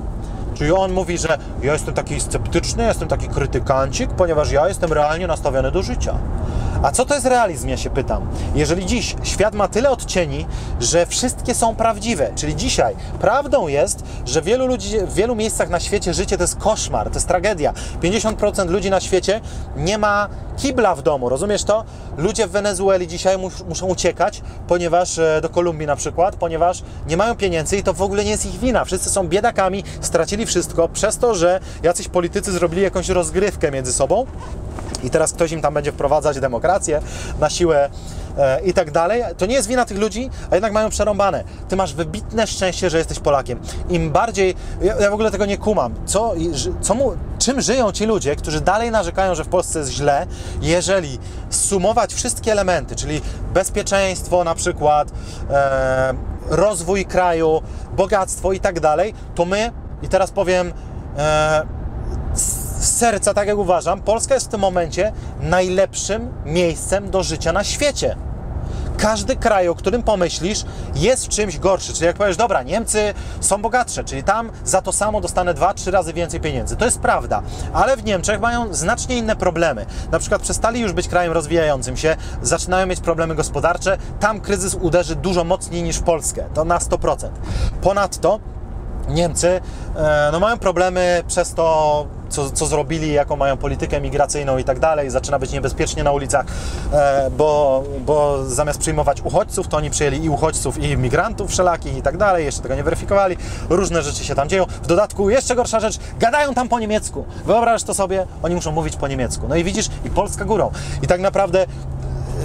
[0.55, 5.27] Czyli on mówi, że ja jestem taki sceptyczny, jestem taki krytykancik, ponieważ ja jestem realnie
[5.27, 6.17] nastawiony do życia.
[6.83, 8.27] A co to jest realizm, ja się pytam?
[8.55, 10.45] Jeżeli dziś świat ma tyle odcieni,
[10.79, 15.79] że wszystkie są prawdziwe, czyli dzisiaj prawdą jest, że wielu ludzi w wielu miejscach na
[15.79, 17.73] świecie życie to jest koszmar, to jest tragedia.
[18.01, 19.41] 50% ludzi na świecie
[19.77, 20.27] nie ma
[20.57, 21.83] kibla w domu, rozumiesz to?
[22.17, 27.17] Ludzie w Wenezueli dzisiaj mus, muszą uciekać, ponieważ e, do Kolumbii na przykład, ponieważ nie
[27.17, 28.85] mają pieniędzy i to w ogóle nie jest ich wina.
[28.85, 34.25] Wszyscy są biedakami, stracili wszystko przez to, że jacyś politycy zrobili jakąś rozgrywkę między sobą
[35.03, 37.01] i teraz ktoś im tam będzie wprowadzać demokrację
[37.39, 37.89] na siłę
[38.37, 39.23] e, i tak dalej.
[39.37, 41.43] To nie jest wina tych ludzi, a jednak mają przerąbane.
[41.69, 43.59] Ty masz wybitne szczęście, że jesteś Polakiem.
[43.89, 46.33] Im bardziej, ja, ja w ogóle tego nie kumam, co,
[46.81, 50.27] co mu, czym żyją ci ludzie, którzy dalej narzekają, że w Polsce jest źle,
[50.61, 51.19] jeżeli
[51.49, 53.21] sumować wszystkie elementy, czyli
[53.53, 55.11] bezpieczeństwo na przykład,
[55.49, 56.13] e,
[56.49, 57.61] rozwój kraju,
[57.93, 59.71] bogactwo i tak dalej, to my,
[60.01, 60.73] i teraz powiem,
[61.17, 61.63] e,
[62.33, 67.63] z serca, tak jak uważam, Polska jest w tym momencie najlepszym miejscem do życia na
[67.63, 68.15] świecie.
[68.97, 70.65] Każdy kraj, o którym pomyślisz,
[70.95, 71.93] jest w czymś gorszy.
[71.93, 75.91] Czyli jak powiesz, dobra, Niemcy są bogatsze, czyli tam za to samo dostanę dwa, trzy
[75.91, 76.75] razy więcej pieniędzy.
[76.75, 77.41] To jest prawda,
[77.73, 79.85] ale w Niemczech mają znacznie inne problemy.
[80.11, 83.97] Na przykład przestali już być krajem rozwijającym się, zaczynają mieć problemy gospodarcze.
[84.19, 86.43] Tam kryzys uderzy dużo mocniej niż w Polskę.
[86.53, 87.29] To na 100%.
[87.81, 88.39] Ponadto
[89.09, 89.61] Niemcy
[89.95, 94.79] e, no, mają problemy przez to, co, co zrobili, jaką mają politykę migracyjną i tak
[94.79, 95.09] dalej.
[95.09, 96.45] Zaczyna być niebezpiecznie na ulicach,
[96.93, 102.01] e, bo, bo zamiast przyjmować uchodźców, to oni przyjęli i uchodźców, i migrantów wszelakich i
[102.01, 102.45] tak dalej.
[102.45, 103.37] Jeszcze tego nie weryfikowali.
[103.69, 104.65] Różne rzeczy się tam dzieją.
[104.83, 107.25] W dodatku, jeszcze gorsza rzecz, gadają tam po niemiecku.
[107.45, 109.47] Wyobraź to sobie, oni muszą mówić po niemiecku.
[109.47, 110.71] No i widzisz, i Polska górą.
[111.01, 111.65] I tak naprawdę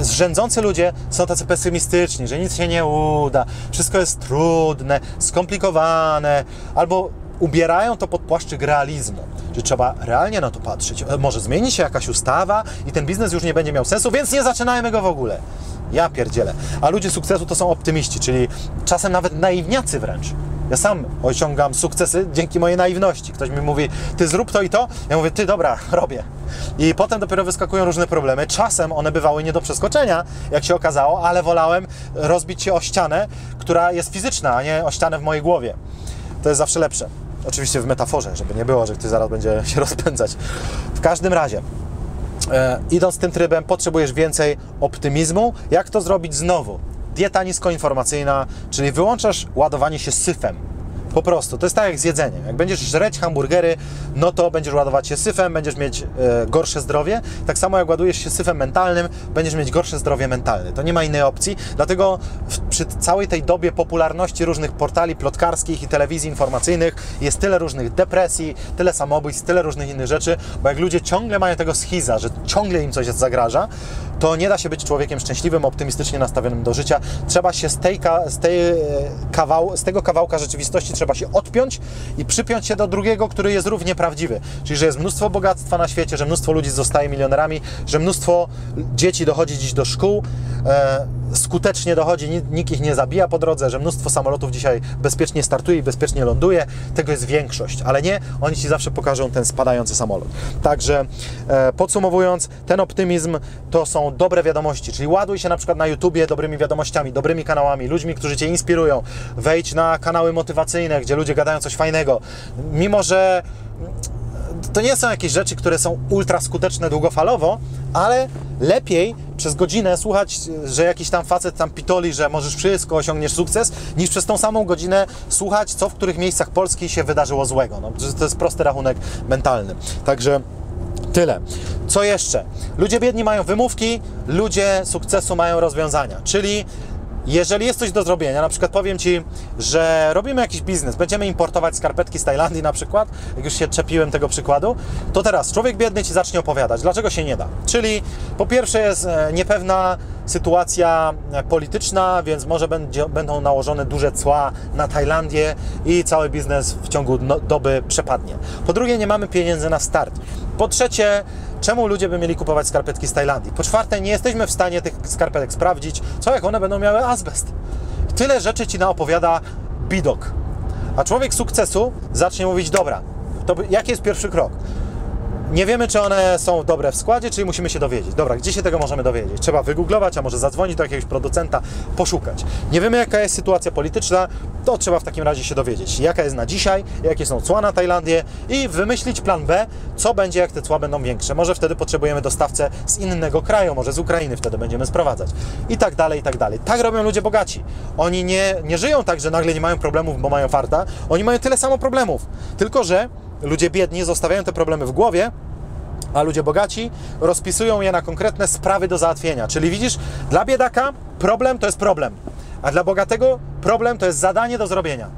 [0.08, 6.44] rządzący ludzie są tacy pesymistyczni, że nic się nie uda, wszystko jest trudne, skomplikowane,
[6.74, 9.22] albo ubierają to pod płaszczyk realizmu,
[9.56, 11.04] że trzeba realnie na to patrzeć.
[11.08, 14.32] E, może zmieni się jakaś ustawa i ten biznes już nie będzie miał sensu, więc
[14.32, 15.40] nie zaczynajmy go w ogóle.
[15.92, 16.54] Ja pierdzielę.
[16.80, 18.48] A ludzie sukcesu to są optymiści, czyli
[18.84, 20.26] czasem nawet naiwniacy wręcz.
[20.70, 23.32] Ja sam osiągam sukcesy dzięki mojej naiwności.
[23.32, 24.88] Ktoś mi mówi, ty zrób to i to.
[25.10, 26.24] Ja mówię, ty dobra, robię.
[26.78, 28.46] I potem dopiero wyskakują różne problemy.
[28.46, 33.28] Czasem one bywały nie do przeskoczenia, jak się okazało, ale wolałem rozbić się o ścianę,
[33.58, 35.74] która jest fizyczna, a nie o ścianę w mojej głowie.
[36.42, 37.08] To jest zawsze lepsze.
[37.48, 40.36] Oczywiście w metaforze, żeby nie było, że ktoś zaraz będzie się rozpędzać.
[40.94, 41.62] W każdym razie,
[42.52, 45.52] e, idąc tym trybem, potrzebujesz więcej optymizmu.
[45.70, 46.78] Jak to zrobić znowu?
[47.14, 50.56] Dieta niskoinformacyjna, czyli wyłączasz ładowanie się syfem
[51.14, 51.58] po prostu.
[51.58, 52.46] To jest tak jak z jedzeniem.
[52.46, 53.76] Jak będziesz żreć hamburgery,
[54.14, 56.06] no to będziesz ładować się syfem, będziesz mieć e,
[56.46, 57.20] gorsze zdrowie.
[57.46, 60.72] Tak samo jak ładujesz się syfem mentalnym, będziesz mieć gorsze zdrowie mentalne.
[60.72, 61.56] To nie ma innej opcji.
[61.76, 67.58] Dlatego w, przy całej tej dobie popularności różnych portali plotkarskich i telewizji informacyjnych jest tyle
[67.58, 72.18] różnych depresji, tyle samobójstw, tyle różnych innych rzeczy, bo jak ludzie ciągle mają tego schiza,
[72.18, 73.68] że ciągle im coś zagraża,
[74.20, 77.00] to nie da się być człowiekiem szczęśliwym, optymistycznie nastawionym do życia.
[77.28, 78.74] Trzeba się z, tej, z, tej e,
[79.32, 81.80] kawał, z tego kawałka rzeczywistości trzeba się odpiąć
[82.18, 84.40] i przypiąć się do drugiego, który jest równie prawdziwy.
[84.64, 88.48] Czyli, że jest mnóstwo bogactwa na świecie, że mnóstwo ludzi zostaje milionerami, że mnóstwo
[88.94, 90.22] dzieci dochodzi dziś do szkół,
[90.66, 95.78] e, skutecznie dochodzi, nikt ich nie zabija po drodze, że mnóstwo samolotów dzisiaj bezpiecznie startuje
[95.78, 96.66] i bezpiecznie ląduje.
[96.94, 100.28] Tego jest większość, ale nie, oni Ci zawsze pokażą ten spadający samolot.
[100.62, 101.04] Także
[101.48, 103.38] e, podsumowując, ten optymizm
[103.70, 107.86] to są dobre wiadomości, czyli ładuj się na przykład na YouTubie dobrymi wiadomościami, dobrymi kanałami,
[107.86, 109.02] ludźmi, którzy Cię inspirują.
[109.36, 112.20] Wejdź na kanały motywacyjne, gdzie ludzie gadają coś fajnego.
[112.72, 113.42] Mimo, że
[114.72, 117.58] to nie są jakieś rzeczy, które są ultra skuteczne długofalowo,
[117.92, 118.28] ale
[118.60, 123.72] lepiej przez godzinę słuchać, że jakiś tam facet tam pitoli, że możesz wszystko, osiągniesz sukces,
[123.96, 127.80] niż przez tą samą godzinę słuchać, co w których miejscach Polski się wydarzyło złego.
[127.80, 129.74] No, to jest prosty rachunek mentalny.
[130.04, 130.40] Także
[131.12, 131.40] tyle.
[131.86, 132.44] Co jeszcze?
[132.78, 136.64] Ludzie biedni mają wymówki, ludzie sukcesu mają rozwiązania, czyli
[137.26, 139.22] jeżeli jest coś do zrobienia, na przykład powiem Ci,
[139.58, 144.10] że robimy jakiś biznes, będziemy importować skarpetki z Tajlandii na przykład, jak już się czepiłem
[144.10, 144.76] tego przykładu,
[145.12, 147.48] to teraz człowiek biedny Ci zacznie opowiadać, dlaczego się nie da.
[147.66, 148.02] Czyli
[148.38, 149.98] po pierwsze jest e, niepewna
[150.30, 151.14] sytuacja
[151.48, 155.54] polityczna, więc może będzie, będą nałożone duże cła na Tajlandię
[155.84, 158.34] i cały biznes w ciągu no, doby przepadnie.
[158.66, 160.20] Po drugie, nie mamy pieniędzy na start.
[160.58, 161.24] Po trzecie,
[161.60, 163.52] czemu ludzie by mieli kupować skarpetki z Tajlandii?
[163.52, 167.52] Po czwarte, nie jesteśmy w stanie tych skarpetek sprawdzić, co jak one będą miały azbest.
[168.16, 169.40] Tyle rzeczy Ci naopowiada
[169.88, 170.32] bidok.
[170.96, 173.02] A człowiek sukcesu zacznie mówić, dobra,
[173.46, 174.52] to jaki jest pierwszy krok?
[175.50, 178.14] Nie wiemy, czy one są dobre w składzie, czyli musimy się dowiedzieć.
[178.14, 179.40] Dobra, gdzie się tego możemy dowiedzieć?
[179.40, 181.60] Trzeba wygooglować, a może zadzwonić do jakiegoś producenta,
[181.96, 182.44] poszukać.
[182.72, 184.28] Nie wiemy, jaka jest sytuacja polityczna,
[184.64, 186.00] to trzeba w takim razie się dowiedzieć.
[186.00, 190.40] Jaka jest na dzisiaj, jakie są cła na Tajlandię i wymyślić plan B, co będzie,
[190.40, 191.34] jak te cła będą większe.
[191.34, 195.30] Może wtedy potrzebujemy dostawcę z innego kraju, może z Ukrainy wtedy będziemy sprowadzać.
[195.68, 196.58] I tak dalej, i tak dalej.
[196.64, 197.64] Tak robią ludzie bogaci.
[197.96, 200.84] Oni nie, nie żyją tak, że nagle nie mają problemów, bo mają farta.
[201.08, 202.26] Oni mają tyle samo problemów.
[202.56, 203.08] Tylko, że
[203.42, 205.30] ludzie biedni zostawiają te problemy w głowie,
[206.14, 209.48] a ludzie bogaci rozpisują je na konkretne sprawy do załatwienia.
[209.48, 209.98] Czyli widzisz,
[210.30, 212.14] dla biedaka problem to jest problem,
[212.62, 215.08] a dla bogatego problem to jest zadanie do zrobienia.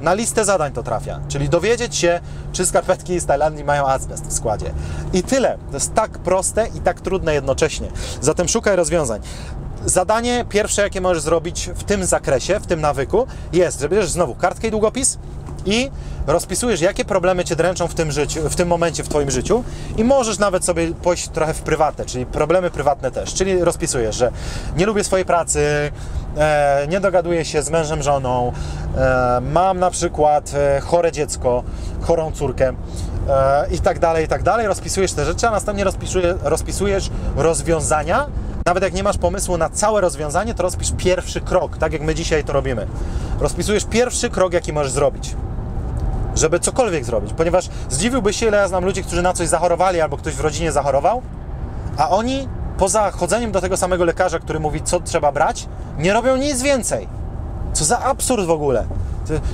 [0.00, 2.20] Na listę zadań to trafia, czyli dowiedzieć się,
[2.52, 4.70] czy skarpetki z Tajlandii mają azbest w składzie.
[5.12, 5.58] I tyle.
[5.68, 7.88] To jest tak proste i tak trudne jednocześnie.
[8.20, 9.20] Zatem szukaj rozwiązań.
[9.84, 14.34] Zadanie pierwsze, jakie możesz zrobić w tym zakresie, w tym nawyku, jest, że bierzesz znowu
[14.34, 15.18] kartkę i długopis,
[15.66, 15.90] i
[16.26, 19.64] rozpisujesz, jakie problemy Cię dręczą w tym, życiu, w tym momencie w Twoim życiu
[19.96, 24.32] i możesz nawet sobie pójść trochę w prywatne, czyli problemy prywatne też, czyli rozpisujesz, że
[24.76, 25.92] nie lubię swojej pracy,
[26.36, 28.52] e, nie dogaduję się z mężem, żoną,
[28.96, 31.62] e, mam na przykład e, chore dziecko,
[32.00, 32.72] chorą córkę
[33.28, 34.66] e, i tak dalej, i tak dalej.
[34.66, 38.26] Rozpisujesz te rzeczy, a następnie rozpisuje, rozpisujesz rozwiązania,
[38.66, 42.14] nawet jak nie masz pomysłu na całe rozwiązanie, to rozpisz pierwszy krok, tak jak my
[42.14, 42.86] dzisiaj to robimy.
[43.40, 45.36] Rozpisujesz pierwszy krok, jaki możesz zrobić
[46.38, 50.16] żeby cokolwiek zrobić, ponieważ zdziwiłbyś się, ile ja znam ludzi, którzy na coś zachorowali albo
[50.16, 51.22] ktoś w rodzinie zachorował,
[51.96, 55.68] a oni poza chodzeniem do tego samego lekarza, który mówi, co trzeba brać,
[55.98, 57.08] nie robią nic więcej.
[57.72, 58.86] Co za absurd w ogóle.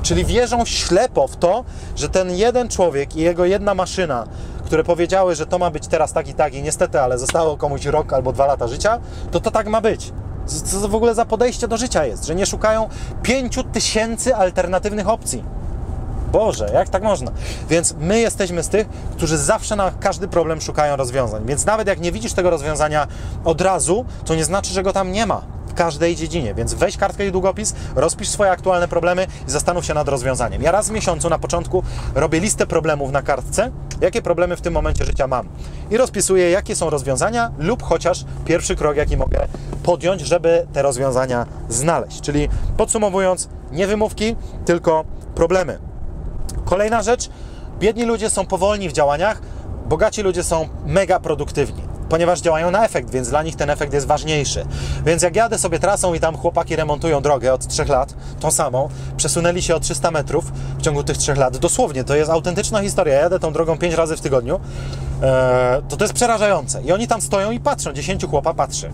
[0.02, 1.64] Czyli wierzą ślepo w to,
[1.96, 4.26] że ten jeden człowiek i jego jedna maszyna,
[4.64, 7.84] które powiedziały, że to ma być teraz tak i tak i niestety, ale zostało komuś
[7.84, 8.98] rok albo dwa lata życia,
[9.30, 10.12] to to tak ma być.
[10.46, 12.88] Co to w ogóle za podejście do życia jest, że nie szukają
[13.22, 15.44] pięciu tysięcy alternatywnych opcji.
[16.34, 17.32] Boże, jak tak można?
[17.68, 21.42] Więc my jesteśmy z tych, którzy zawsze na każdy problem szukają rozwiązań.
[21.46, 23.06] Więc nawet jak nie widzisz tego rozwiązania
[23.44, 26.54] od razu, to nie znaczy, że go tam nie ma w każdej dziedzinie.
[26.54, 30.62] Więc weź kartkę i długopis, rozpisz swoje aktualne problemy i zastanów się nad rozwiązaniem.
[30.62, 31.82] Ja raz w miesiącu na początku
[32.14, 33.70] robię listę problemów na kartce,
[34.00, 35.48] jakie problemy w tym momencie życia mam.
[35.90, 39.46] I rozpisuję, jakie są rozwiązania lub chociaż pierwszy krok, jaki mogę
[39.82, 42.20] podjąć, żeby te rozwiązania znaleźć.
[42.20, 45.04] Czyli podsumowując, nie wymówki, tylko
[45.34, 45.93] problemy.
[46.64, 47.30] Kolejna rzecz,
[47.78, 49.40] biedni ludzie są powolni w działaniach,
[49.86, 54.06] bogaci ludzie są mega produktywni, ponieważ działają na efekt, więc dla nich ten efekt jest
[54.06, 54.66] ważniejszy.
[55.06, 58.88] Więc jak jadę sobie trasą i tam chłopaki remontują drogę od 3 lat, tą samą,
[59.16, 63.14] przesunęli się o 300 metrów w ciągu tych 3 lat, dosłownie, to jest autentyczna historia,
[63.14, 64.60] ja jadę tą drogą 5 razy w tygodniu,
[65.22, 66.82] e, to to jest przerażające.
[66.82, 68.90] I oni tam stoją i patrzą, 10 chłopa patrzy.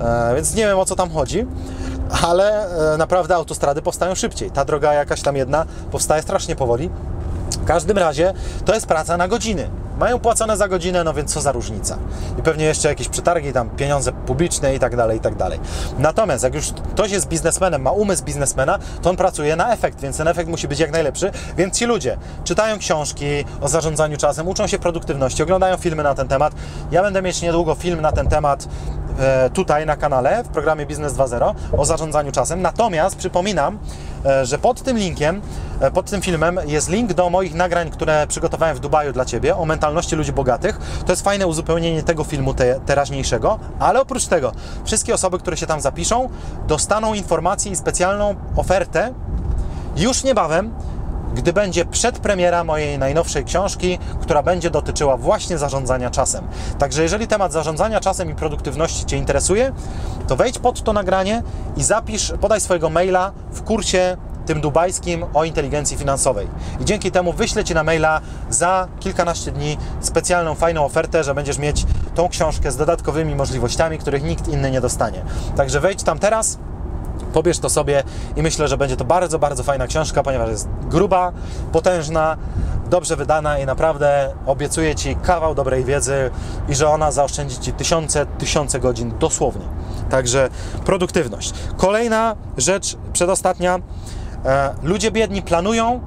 [0.00, 1.46] E, więc nie wiem o co tam chodzi,
[2.22, 4.50] ale e, naprawdę autostrady powstają szybciej.
[4.50, 6.90] Ta droga jakaś tam jedna powstaje strasznie powoli.
[7.50, 8.34] W każdym razie
[8.64, 9.70] to jest praca na godziny.
[9.98, 11.98] Mają płacone za godzinę, no więc co za różnica.
[12.38, 15.60] I pewnie jeszcze jakieś przetargi, tam pieniądze publiczne i tak dalej, i tak dalej.
[15.98, 20.16] Natomiast jak już ktoś jest biznesmenem, ma umysł biznesmena, to on pracuje na efekt, więc
[20.16, 21.30] ten efekt musi być jak najlepszy.
[21.56, 23.26] Więc ci ludzie czytają książki
[23.60, 26.52] o zarządzaniu czasem, uczą się produktywności, oglądają filmy na ten temat.
[26.90, 28.68] Ja będę mieć niedługo film na ten temat
[29.52, 32.62] tutaj na kanale w programie Biznes 2.0 o zarządzaniu czasem.
[32.62, 33.78] Natomiast przypominam,
[34.24, 35.40] e, że pod tym linkiem,
[35.80, 39.56] e, pod tym filmem jest link do moich nagrań, które przygotowałem w Dubaju dla Ciebie
[39.56, 40.78] o mentalności ludzi bogatych.
[41.06, 44.52] To jest fajne uzupełnienie tego filmu te, teraźniejszego, ale oprócz tego
[44.84, 46.28] wszystkie osoby, które się tam zapiszą,
[46.68, 49.14] dostaną informacje i specjalną ofertę
[49.96, 50.70] już niebawem
[51.34, 56.48] gdy będzie przedpremiera mojej najnowszej książki, która będzie dotyczyła właśnie zarządzania czasem.
[56.78, 59.72] Także jeżeli temat zarządzania czasem i produktywności Cię interesuje,
[60.28, 61.42] to wejdź pod to nagranie
[61.76, 64.16] i zapisz, podaj swojego maila w kursie
[64.46, 66.48] tym dubajskim o inteligencji finansowej.
[66.80, 68.20] I dzięki temu wyślę Ci na maila
[68.50, 74.22] za kilkanaście dni specjalną, fajną ofertę, że będziesz mieć tą książkę z dodatkowymi możliwościami, których
[74.22, 75.22] nikt inny nie dostanie.
[75.56, 76.58] Także wejdź tam teraz,
[77.32, 78.02] pobierz to sobie
[78.36, 81.32] i myślę, że będzie to bardzo, bardzo fajna książka, ponieważ jest gruba,
[81.72, 82.36] potężna,
[82.90, 86.30] dobrze wydana i naprawdę obiecuję Ci kawał dobrej wiedzy
[86.68, 89.64] i że ona zaoszczędzi Ci tysiące, tysiące godzin dosłownie.
[90.10, 90.48] Także
[90.84, 91.52] produktywność.
[91.76, 93.78] Kolejna rzecz, przedostatnia.
[94.44, 96.00] E, ludzie biedni planują,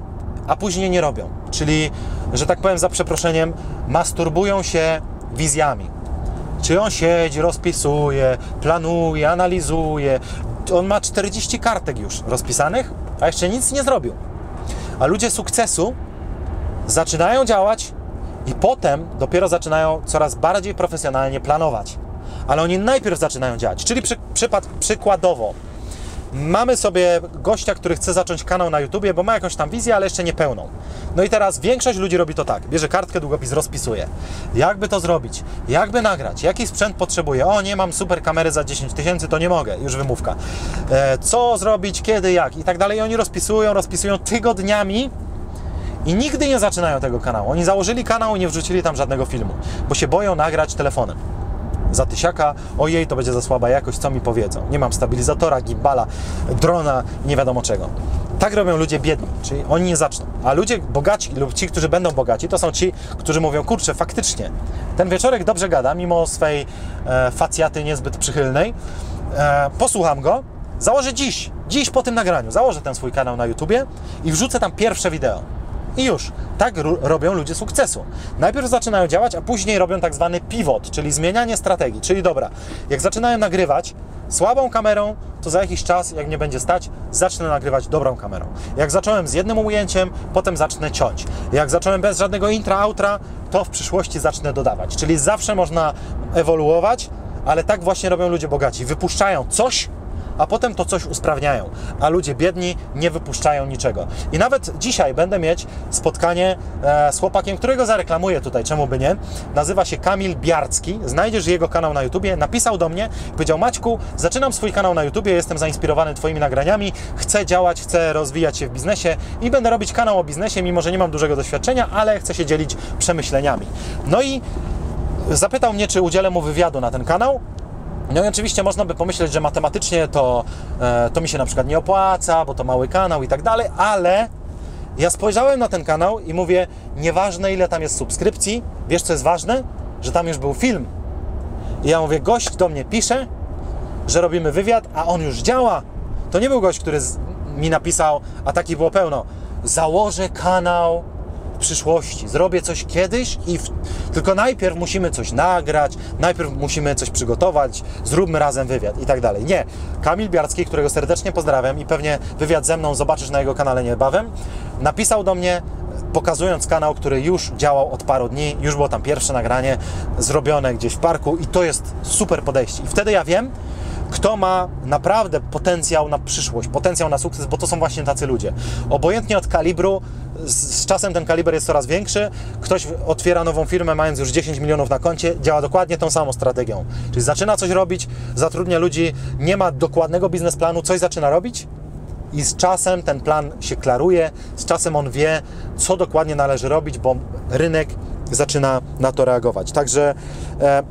[0.46, 1.28] a później nie robią.
[1.50, 1.90] Czyli,
[2.32, 3.52] że tak powiem za przeproszeniem,
[3.88, 5.00] masturbują się
[5.36, 5.90] wizjami.
[6.62, 10.20] Czy on siedzi, rozpisuje, planuje, analizuje.
[10.72, 12.90] On ma 40 kartek już rozpisanych,
[13.20, 14.14] a jeszcze nic nie zrobił.
[15.00, 15.94] A ludzie sukcesu
[16.86, 17.92] zaczynają działać
[18.46, 21.98] i potem dopiero zaczynają coraz bardziej profesjonalnie planować.
[22.46, 23.84] Ale oni najpierw zaczynają działać.
[23.84, 24.16] Czyli przy,
[24.80, 25.54] przykładowo,
[26.34, 30.06] mamy sobie gościa, który chce zacząć kanał na YouTubie, bo ma jakąś tam wizję, ale
[30.06, 30.68] jeszcze nie pełną.
[31.16, 34.08] No i teraz większość ludzi robi to tak, bierze kartkę, długopis, rozpisuje.
[34.54, 35.44] Jakby to zrobić?
[35.68, 36.42] Jakby nagrać?
[36.42, 37.46] Jaki sprzęt potrzebuję?
[37.46, 40.34] O, nie mam super kamery za 10 tysięcy, to nie mogę, już wymówka.
[40.90, 42.98] E, co zrobić, kiedy, jak i tak dalej.
[42.98, 45.10] I oni rozpisują, rozpisują tygodniami
[46.06, 47.50] i nigdy nie zaczynają tego kanału.
[47.50, 49.54] Oni założyli kanał i nie wrzucili tam żadnego filmu,
[49.88, 51.43] bo się boją nagrać telefonem
[51.94, 54.62] za tysiaka, ojej, to będzie za słaba jakość, co mi powiedzą.
[54.70, 56.06] Nie mam stabilizatora, gimbala,
[56.60, 57.88] drona, nie wiadomo czego.
[58.38, 60.26] Tak robią ludzie biedni, czyli oni nie zaczną.
[60.44, 64.50] A ludzie bogaci lub ci, którzy będą bogaci, to są ci, którzy mówią, kurczę, faktycznie,
[64.96, 66.66] ten wieczorek dobrze gada, mimo swej
[67.06, 68.74] e, facjaty niezbyt przychylnej.
[69.36, 70.42] E, posłucham go,
[70.78, 73.86] założę dziś, dziś po tym nagraniu, założę ten swój kanał na YouTubie
[74.24, 75.42] i wrzucę tam pierwsze wideo.
[75.96, 76.32] I już.
[76.58, 78.04] Tak robią ludzie sukcesu.
[78.38, 82.00] Najpierw zaczynają działać, a później robią tak zwany pivot, czyli zmienianie strategii.
[82.00, 82.50] Czyli dobra,
[82.90, 83.94] jak zaczynają nagrywać
[84.28, 88.46] słabą kamerą, to za jakiś czas, jak nie będzie stać, zacznę nagrywać dobrą kamerą.
[88.76, 91.24] Jak zacząłem z jednym ujęciem, potem zacznę ciąć.
[91.52, 93.18] Jak zacząłem bez żadnego intra, outra,
[93.50, 94.96] to w przyszłości zacznę dodawać.
[94.96, 95.92] Czyli zawsze można
[96.34, 97.10] ewoluować,
[97.46, 98.84] ale tak właśnie robią ludzie bogaci.
[98.84, 99.88] Wypuszczają coś,
[100.38, 101.70] a potem to coś usprawniają,
[102.00, 104.06] a ludzie biedni nie wypuszczają niczego.
[104.32, 109.16] I nawet dzisiaj będę mieć spotkanie e, z chłopakiem, którego zareklamuję tutaj, czemu by nie.
[109.54, 114.52] Nazywa się Kamil Biarcki, znajdziesz jego kanał na YouTubie, napisał do mnie, powiedział Maćku, zaczynam
[114.52, 119.16] swój kanał na YouTubie, jestem zainspirowany Twoimi nagraniami, chcę działać, chcę rozwijać się w biznesie
[119.40, 122.46] i będę robić kanał o biznesie, mimo że nie mam dużego doświadczenia, ale chcę się
[122.46, 123.66] dzielić przemyśleniami.
[124.06, 124.40] No i
[125.30, 127.40] zapytał mnie, czy udzielę mu wywiadu na ten kanał.
[128.10, 130.44] No i oczywiście można by pomyśleć, że matematycznie to,
[130.80, 133.68] e, to mi się na przykład nie opłaca, bo to mały kanał i tak dalej,
[133.76, 134.28] ale
[134.98, 139.24] ja spojrzałem na ten kanał i mówię, nieważne ile tam jest subskrypcji, wiesz co jest
[139.24, 139.62] ważne?
[140.02, 140.86] Że tam już był film.
[141.84, 143.26] I ja mówię, gość do mnie pisze,
[144.08, 145.82] że robimy wywiad, a on już działa.
[146.30, 147.00] To nie był gość, który
[147.56, 149.24] mi napisał, a takich było pełno.
[149.64, 151.02] Założę kanał
[151.64, 152.28] przyszłości.
[152.28, 153.62] Zrobię coś kiedyś i w...
[154.12, 159.44] tylko najpierw musimy coś nagrać, najpierw musimy coś przygotować, zróbmy razem wywiad i tak dalej.
[159.44, 159.64] Nie.
[160.02, 164.30] Kamil Biarski, którego serdecznie pozdrawiam i pewnie wywiad ze mną zobaczysz na jego kanale niebawem,
[164.80, 165.62] napisał do mnie
[166.12, 169.78] pokazując kanał, który już działał od paru dni, już było tam pierwsze nagranie
[170.18, 172.82] zrobione gdzieś w parku i to jest super podejście.
[172.82, 173.50] I wtedy ja wiem,
[174.10, 178.52] kto ma naprawdę potencjał na przyszłość, potencjał na sukces, bo to są właśnie tacy ludzie.
[178.90, 180.00] Obojętnie od kalibru,
[180.44, 182.30] z, czasem ten kaliber jest coraz większy.
[182.60, 186.84] Ktoś otwiera nową firmę, mając już 10 milionów na koncie, działa dokładnie tą samą strategią.
[187.10, 191.66] Czyli zaczyna coś robić, zatrudnia ludzi, nie ma dokładnego biznesplanu, coś zaczyna robić,
[192.32, 195.42] i z czasem ten plan się klaruje, z czasem on wie,
[195.76, 197.16] co dokładnie należy robić, bo
[197.50, 197.88] rynek
[198.30, 199.72] zaczyna na to reagować.
[199.72, 200.14] Także
[200.60, 200.82] e,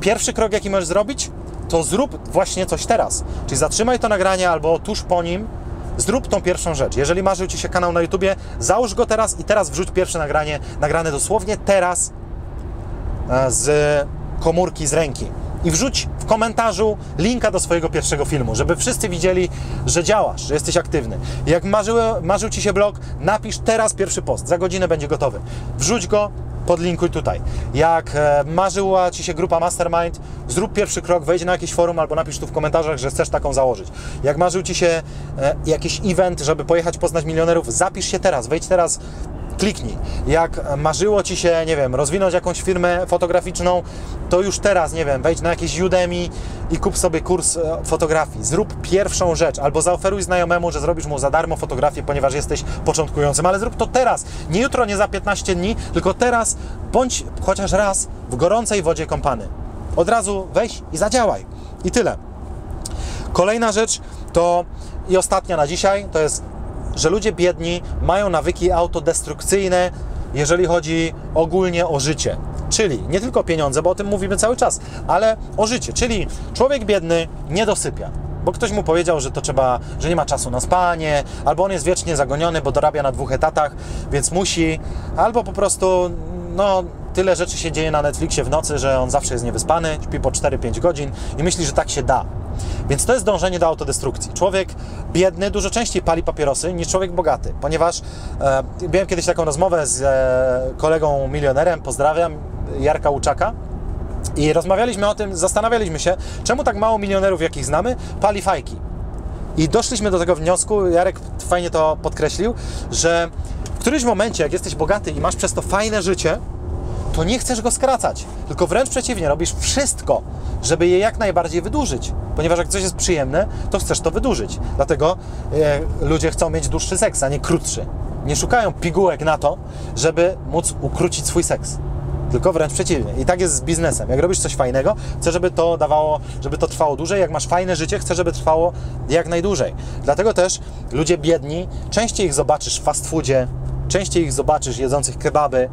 [0.00, 1.30] pierwszy krok, jaki możesz zrobić,
[1.68, 3.24] to zrób właśnie coś teraz.
[3.46, 5.46] Czyli zatrzymaj to nagranie albo tuż po nim,
[5.96, 6.96] zrób tą pierwszą rzecz.
[6.96, 10.58] Jeżeli marzył Ci się kanał na YouTubie, załóż go teraz i teraz wrzuć pierwsze nagranie,
[10.80, 12.12] nagrane dosłownie teraz
[13.30, 14.08] e, z
[14.40, 15.26] komórki, z ręki.
[15.64, 19.48] I wrzuć w komentarzu linka do swojego pierwszego filmu, żeby wszyscy widzieli,
[19.86, 21.18] że działasz, że jesteś aktywny.
[21.46, 25.40] Jak marzył, marzył Ci się blog, napisz teraz pierwszy post, za godzinę będzie gotowy.
[25.78, 26.30] Wrzuć go,
[26.66, 27.40] podlinkuj tutaj.
[27.74, 32.14] Jak e, marzyła Ci się grupa Mastermind, zrób pierwszy krok, wejdź na jakieś forum albo
[32.14, 33.88] napisz tu w komentarzach, że chcesz taką założyć.
[34.24, 35.02] Jak marzył Ci się
[35.38, 39.00] e, jakiś event, żeby pojechać poznać milionerów, zapisz się teraz, wejdź teraz
[39.58, 39.98] kliknij.
[40.26, 43.82] Jak marzyło Ci się, nie wiem, rozwinąć jakąś firmę fotograficzną,
[44.30, 46.28] to już teraz, nie wiem, wejdź na jakieś Udemy
[46.70, 48.44] i kup sobie kurs e, fotografii.
[48.44, 53.46] Zrób pierwszą rzecz, albo zaoferuj znajomemu, że zrobisz mu za darmo fotografię, ponieważ jesteś początkującym,
[53.46, 54.24] ale zrób to teraz.
[54.50, 56.56] Nie jutro, nie za 15 dni, tylko teraz,
[56.92, 59.48] bądź chociaż raz w gorącej wodzie kąpany.
[59.96, 61.46] Od razu weź i zadziałaj.
[61.84, 62.16] I tyle.
[63.32, 64.00] Kolejna rzecz
[64.32, 64.64] to
[65.08, 66.42] i ostatnia na dzisiaj, to jest
[66.96, 69.90] że ludzie biedni mają nawyki autodestrukcyjne,
[70.34, 72.36] jeżeli chodzi ogólnie o życie.
[72.70, 75.92] Czyli nie tylko pieniądze, bo o tym mówimy cały czas, ale o życie.
[75.92, 78.10] Czyli człowiek biedny nie dosypia,
[78.44, 81.72] bo ktoś mu powiedział, że to trzeba, że nie ma czasu na spanie, albo on
[81.72, 83.74] jest wiecznie zagoniony, bo dorabia na dwóch etatach,
[84.12, 84.80] więc musi,
[85.16, 86.10] albo po prostu,
[86.56, 86.84] no,
[87.14, 90.30] tyle rzeczy się dzieje na Netflixie w nocy, że on zawsze jest niewyspany, śpi po
[90.30, 92.24] 4-5 godzin i myśli, że tak się da.
[92.88, 94.32] Więc to jest dążenie do autodestrukcji.
[94.32, 94.68] Człowiek
[95.12, 98.02] biedny dużo częściej pali papierosy niż człowiek bogaty, ponieważ
[98.40, 102.36] e, miałem kiedyś taką rozmowę z e, kolegą milionerem, pozdrawiam,
[102.78, 103.52] Jarka Łuczaka,
[104.36, 108.76] i rozmawialiśmy o tym, zastanawialiśmy się, czemu tak mało milionerów, jakich znamy, pali fajki.
[109.56, 112.54] I doszliśmy do tego wniosku, Jarek fajnie to podkreślił,
[112.90, 113.30] że
[113.74, 116.38] w którymś momencie, jak jesteś bogaty i masz przez to fajne życie,
[117.16, 120.22] to nie chcesz go skracać, tylko wręcz przeciwnie, robisz wszystko,
[120.62, 122.12] żeby je jak najbardziej wydłużyć.
[122.36, 124.58] Ponieważ jak coś jest przyjemne, to chcesz to wydłużyć.
[124.76, 125.16] Dlatego
[125.52, 127.86] e, ludzie chcą mieć dłuższy seks, a nie krótszy.
[128.26, 129.56] Nie szukają pigułek na to,
[129.96, 131.78] żeby móc ukrócić swój seks.
[132.30, 133.12] Tylko wręcz przeciwnie.
[133.18, 134.10] I tak jest z biznesem.
[134.10, 137.20] Jak robisz coś fajnego, chcesz, żeby to dawało, żeby to trwało dłużej.
[137.20, 138.72] Jak masz fajne życie, chcesz, żeby trwało
[139.08, 139.74] jak najdłużej.
[140.04, 140.60] Dlatego też
[140.92, 143.48] ludzie biedni, częściej ich zobaczysz w fast foodzie,
[143.88, 145.68] częściej ich zobaczysz jedzących kebaby,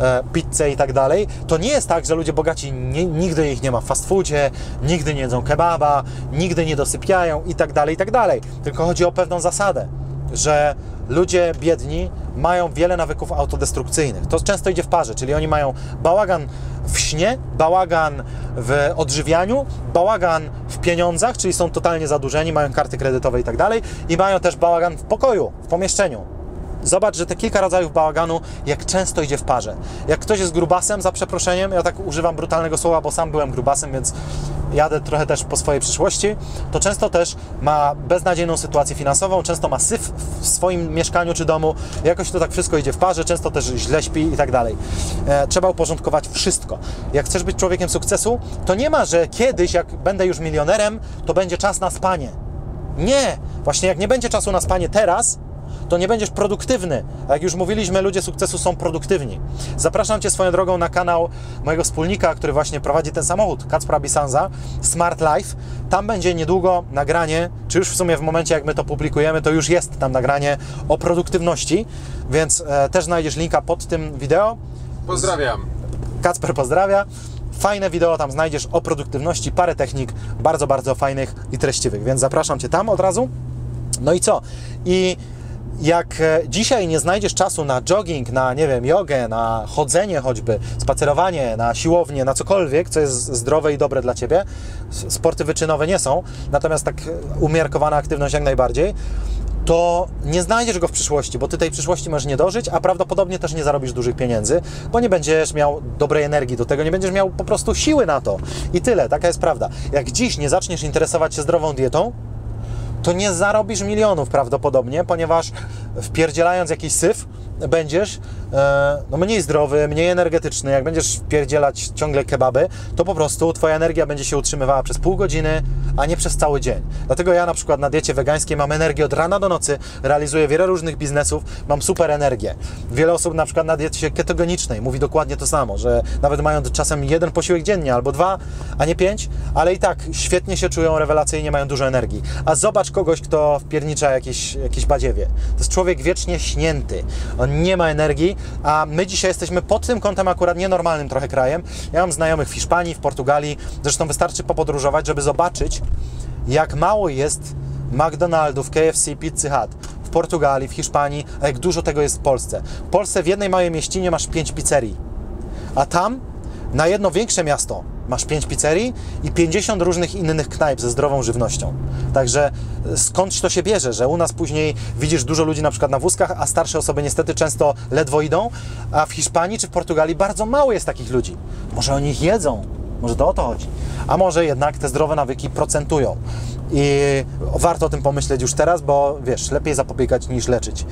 [0.00, 3.62] e, pizzę i tak dalej, to nie jest tak, że ludzie bogaci nie, nigdy ich
[3.62, 4.50] nie ma w fast foodzie,
[4.82, 6.02] nigdy nie jedzą kebaba,
[6.32, 8.40] nigdy nie dosypiają i tak dalej, i tak dalej.
[8.64, 9.88] Tylko chodzi o pewną zasadę,
[10.32, 10.74] że
[11.08, 14.26] ludzie biedni mają wiele nawyków autodestrukcyjnych.
[14.26, 16.46] To często idzie w parze, czyli oni mają bałagan
[16.86, 18.22] w śnie, bałagan
[18.56, 23.82] w odżywianiu, bałagan w pieniądzach, czyli są totalnie zadłużeni, mają karty kredytowe i tak dalej,
[24.08, 26.35] i mają też bałagan w pokoju, w pomieszczeniu.
[26.86, 29.76] Zobacz, że te kilka rodzajów bałaganu, jak często idzie w parze.
[30.08, 33.92] Jak ktoś jest grubasem, za przeproszeniem, ja tak używam brutalnego słowa, bo sam byłem grubasem,
[33.92, 34.12] więc
[34.72, 36.36] jadę trochę też po swojej przyszłości,
[36.72, 41.74] to często też ma beznadziejną sytuację finansową, często ma syf w swoim mieszkaniu czy domu,
[42.04, 44.76] jakoś to tak wszystko idzie w parze, często też źle śpi i tak dalej.
[45.26, 46.78] E, trzeba uporządkować wszystko.
[47.12, 51.34] Jak chcesz być człowiekiem sukcesu, to nie ma, że kiedyś, jak będę już milionerem, to
[51.34, 52.30] będzie czas na spanie.
[52.96, 53.38] Nie!
[53.64, 55.38] Właśnie jak nie będzie czasu na spanie teraz,
[55.88, 57.04] to nie będziesz produktywny.
[57.28, 59.40] A jak już mówiliśmy, ludzie sukcesu są produktywni.
[59.76, 61.28] Zapraszam Cię swoją drogą na kanał
[61.64, 64.50] mojego wspólnika, który właśnie prowadzi ten samochód, Kacpra Bisanza,
[64.82, 65.56] Smart Life.
[65.90, 69.50] Tam będzie niedługo nagranie, czy już w sumie w momencie, jak my to publikujemy, to
[69.50, 70.56] już jest tam nagranie
[70.88, 71.86] o produktywności,
[72.30, 74.56] więc e, też znajdziesz linka pod tym wideo.
[75.06, 75.66] Pozdrawiam.
[76.22, 77.04] Kacper pozdrawia.
[77.58, 82.58] Fajne wideo tam znajdziesz o produktywności, parę technik bardzo, bardzo fajnych i treściwych, więc zapraszam
[82.58, 83.28] Cię tam od razu.
[84.00, 84.40] No i co?
[84.84, 85.16] I
[85.80, 90.58] jak e, dzisiaj nie znajdziesz czasu na jogging, na nie wiem, jogę, na chodzenie choćby,
[90.78, 94.44] spacerowanie, na siłownię, na cokolwiek, co jest zdrowe i dobre dla Ciebie,
[94.90, 96.22] sporty wyczynowe nie są,
[96.52, 98.94] natomiast tak e, umiarkowana aktywność jak najbardziej,
[99.64, 103.38] to nie znajdziesz go w przyszłości, bo ty tej przyszłości możesz nie dożyć, a prawdopodobnie
[103.38, 104.60] też nie zarobisz dużych pieniędzy,
[104.92, 108.20] bo nie będziesz miał dobrej energii do tego, nie będziesz miał po prostu siły na
[108.20, 108.36] to.
[108.72, 109.68] I tyle, taka jest prawda.
[109.92, 112.12] Jak dziś nie zaczniesz interesować się zdrową dietą,
[113.06, 115.52] to nie zarobisz milionów prawdopodobnie, ponieważ
[116.02, 117.26] wpierdzielając jakiś syf,
[117.68, 118.18] będziesz
[118.52, 120.70] e, no, mniej zdrowy, mniej energetyczny.
[120.70, 125.16] Jak będziesz wpierdzielać ciągle kebaby, to po prostu Twoja energia będzie się utrzymywała przez pół
[125.16, 125.62] godziny,
[125.96, 126.82] a nie przez cały dzień.
[127.06, 130.66] Dlatego ja na przykład na diecie wegańskiej mam energię od rana do nocy, realizuję wiele
[130.66, 132.54] różnych biznesów, mam super energię.
[132.90, 137.04] Wiele osób na przykład na diecie ketogenicznej mówi dokładnie to samo, że nawet mają czasem
[137.04, 138.38] jeden posiłek dziennie albo dwa,
[138.78, 142.22] a nie pięć, ale i tak świetnie się czują, rewelacyjnie mają dużo energii.
[142.44, 145.26] A zobacz kogoś, kto wpiernicza jakieś, jakieś badziewie.
[145.26, 147.04] To jest człowiek wiecznie śnięty.
[147.38, 151.62] On nie ma energii, a my dzisiaj jesteśmy pod tym kątem akurat nienormalnym trochę krajem.
[151.92, 155.82] Ja mam znajomych w Hiszpanii, w Portugalii, zresztą wystarczy popodróżować, żeby zobaczyć,
[156.48, 157.54] jak mało jest
[157.92, 159.70] McDonaldów, KFC, Pizzy Hut
[160.04, 162.62] w Portugalii, w Hiszpanii, a jak dużo tego jest w Polsce.
[162.62, 164.96] W Polsce w jednej małej mieścinie masz 5 pizzerii,
[165.74, 166.20] a tam
[166.76, 171.74] na jedno większe miasto masz 5 pizzerii i 50 różnych innych knajp ze zdrową żywnością.
[172.14, 172.50] Także
[172.96, 176.32] skądś to się bierze, że u nas później widzisz dużo ludzi na przykład na wózkach,
[176.36, 178.50] a starsze osoby niestety często ledwo idą,
[178.92, 181.36] a w Hiszpanii czy w Portugalii bardzo mało jest takich ludzi.
[181.74, 182.64] Może oni ich jedzą,
[183.02, 183.66] może to o to chodzi.
[184.08, 186.16] A może jednak te zdrowe nawyki procentują.
[186.72, 187.00] I
[187.40, 190.86] warto o tym pomyśleć już teraz, bo wiesz, lepiej zapobiegać niż leczyć.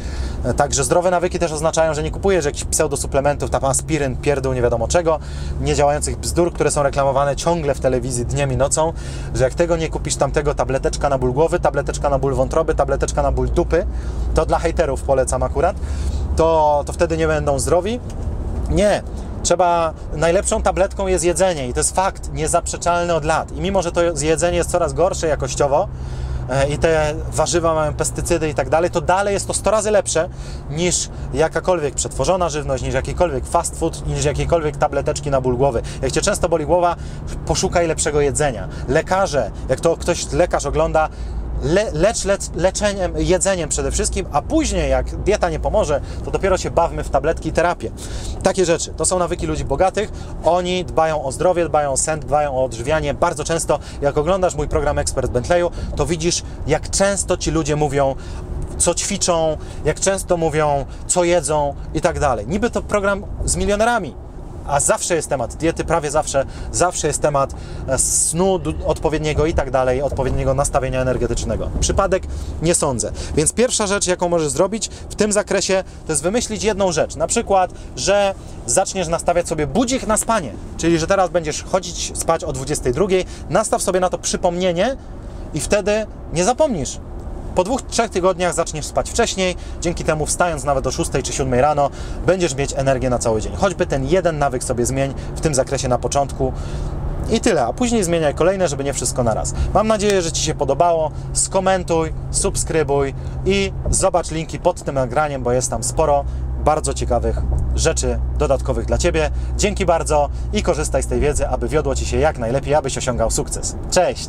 [0.57, 4.89] Także zdrowe nawyki też oznaczają, że nie kupujesz jakichś pseudosuplementów, tam aspiryn, pierdół, nie wiadomo
[4.89, 5.19] czego,
[5.61, 8.93] niedziałających bzdur, które są reklamowane ciągle w telewizji dniem i nocą,
[9.35, 13.23] że jak tego nie kupisz tamtego, tableteczka na ból głowy, tableteczka na ból wątroby, tableteczka
[13.23, 13.87] na ból dupy,
[14.35, 15.77] to dla hejterów polecam akurat,
[16.37, 18.01] to, to wtedy nie będą zdrowi.
[18.71, 19.03] Nie,
[19.45, 23.53] trzeba, najlepszą tabletką jest jedzenie i to jest fakt niezaprzeczalny od lat.
[23.53, 25.89] I mimo, że to jedzenie jest coraz gorsze jakościowo
[26.51, 29.91] e, i te warzywa mają pestycydy i tak dalej, to dalej jest to 100 razy
[29.91, 30.29] lepsze
[30.71, 35.83] niż jakakolwiek przetworzona żywność, niż jakikolwiek fast food, niż jakiekolwiek tableteczki na ból głowy.
[36.03, 36.97] Jak Cię często boli głowa,
[37.47, 38.69] poszukaj lepszego jedzenia.
[38.89, 41.09] Lekarze, jak to ktoś lekarz ogląda,
[41.63, 46.59] le, lecz, lecz leczeniem, jedzeniem przede wszystkim, a później jak dieta nie pomoże, to dopiero
[46.59, 47.91] się bawmy w tabletki i terapię.
[48.43, 48.91] Takie rzeczy.
[48.97, 50.13] To są nawyki ludzi bogatych.
[50.45, 53.15] Oni dbają o zdrowie, dbają o sen, dbają o odżywianie.
[53.15, 58.15] Bardzo często, jak oglądasz mój program Ekspert Bentleyu, to widzisz, jak często ci ludzie mówią
[58.79, 62.47] co ćwiczą, jak często mówią, co jedzą i tak dalej.
[62.47, 64.15] Niby to program z milionerami,
[64.67, 67.55] a zawsze jest temat diety, prawie zawsze, zawsze jest temat
[67.89, 71.71] e, snu odpowiedniego i tak dalej, odpowiedniego nastawienia energetycznego.
[71.81, 72.23] Przypadek
[72.63, 73.13] nie sądzę.
[73.37, 77.17] Więc pierwsza rzecz, jaką możesz zrobić w tym zakresie, to jest wymyślić jedną rzecz.
[77.17, 78.35] Na przykład, że
[78.67, 83.07] zaczniesz nastawiać sobie budzik na spanie, czyli że teraz będziesz chodzić spać o 22,
[83.51, 84.97] nastaw sobie na to przypomnienie
[85.55, 86.99] i wtedy nie zapomnisz
[87.55, 91.55] po dwóch, trzech tygodniach zaczniesz spać wcześniej, dzięki temu wstając nawet o 6 czy 7
[91.55, 91.91] rano,
[92.27, 93.57] będziesz mieć energię na cały dzień.
[93.57, 96.53] Choćby ten jeden nawyk sobie zmień w tym zakresie na początku.
[97.31, 99.55] I tyle, a później zmieniaj kolejne, żeby nie wszystko naraz.
[99.75, 101.11] Mam nadzieję, że Ci się podobało.
[101.33, 103.15] Skomentuj, subskrybuj
[103.47, 106.25] i zobacz linki pod tym nagraniem, bo jest tam sporo
[106.65, 107.41] bardzo ciekawych
[107.75, 109.31] rzeczy dodatkowych dla Ciebie.
[109.57, 113.31] Dzięki bardzo i korzystaj z tej wiedzy, aby wiodło Ci się jak najlepiej, abyś osiągał
[113.31, 113.77] sukces.
[113.91, 114.29] Cześć!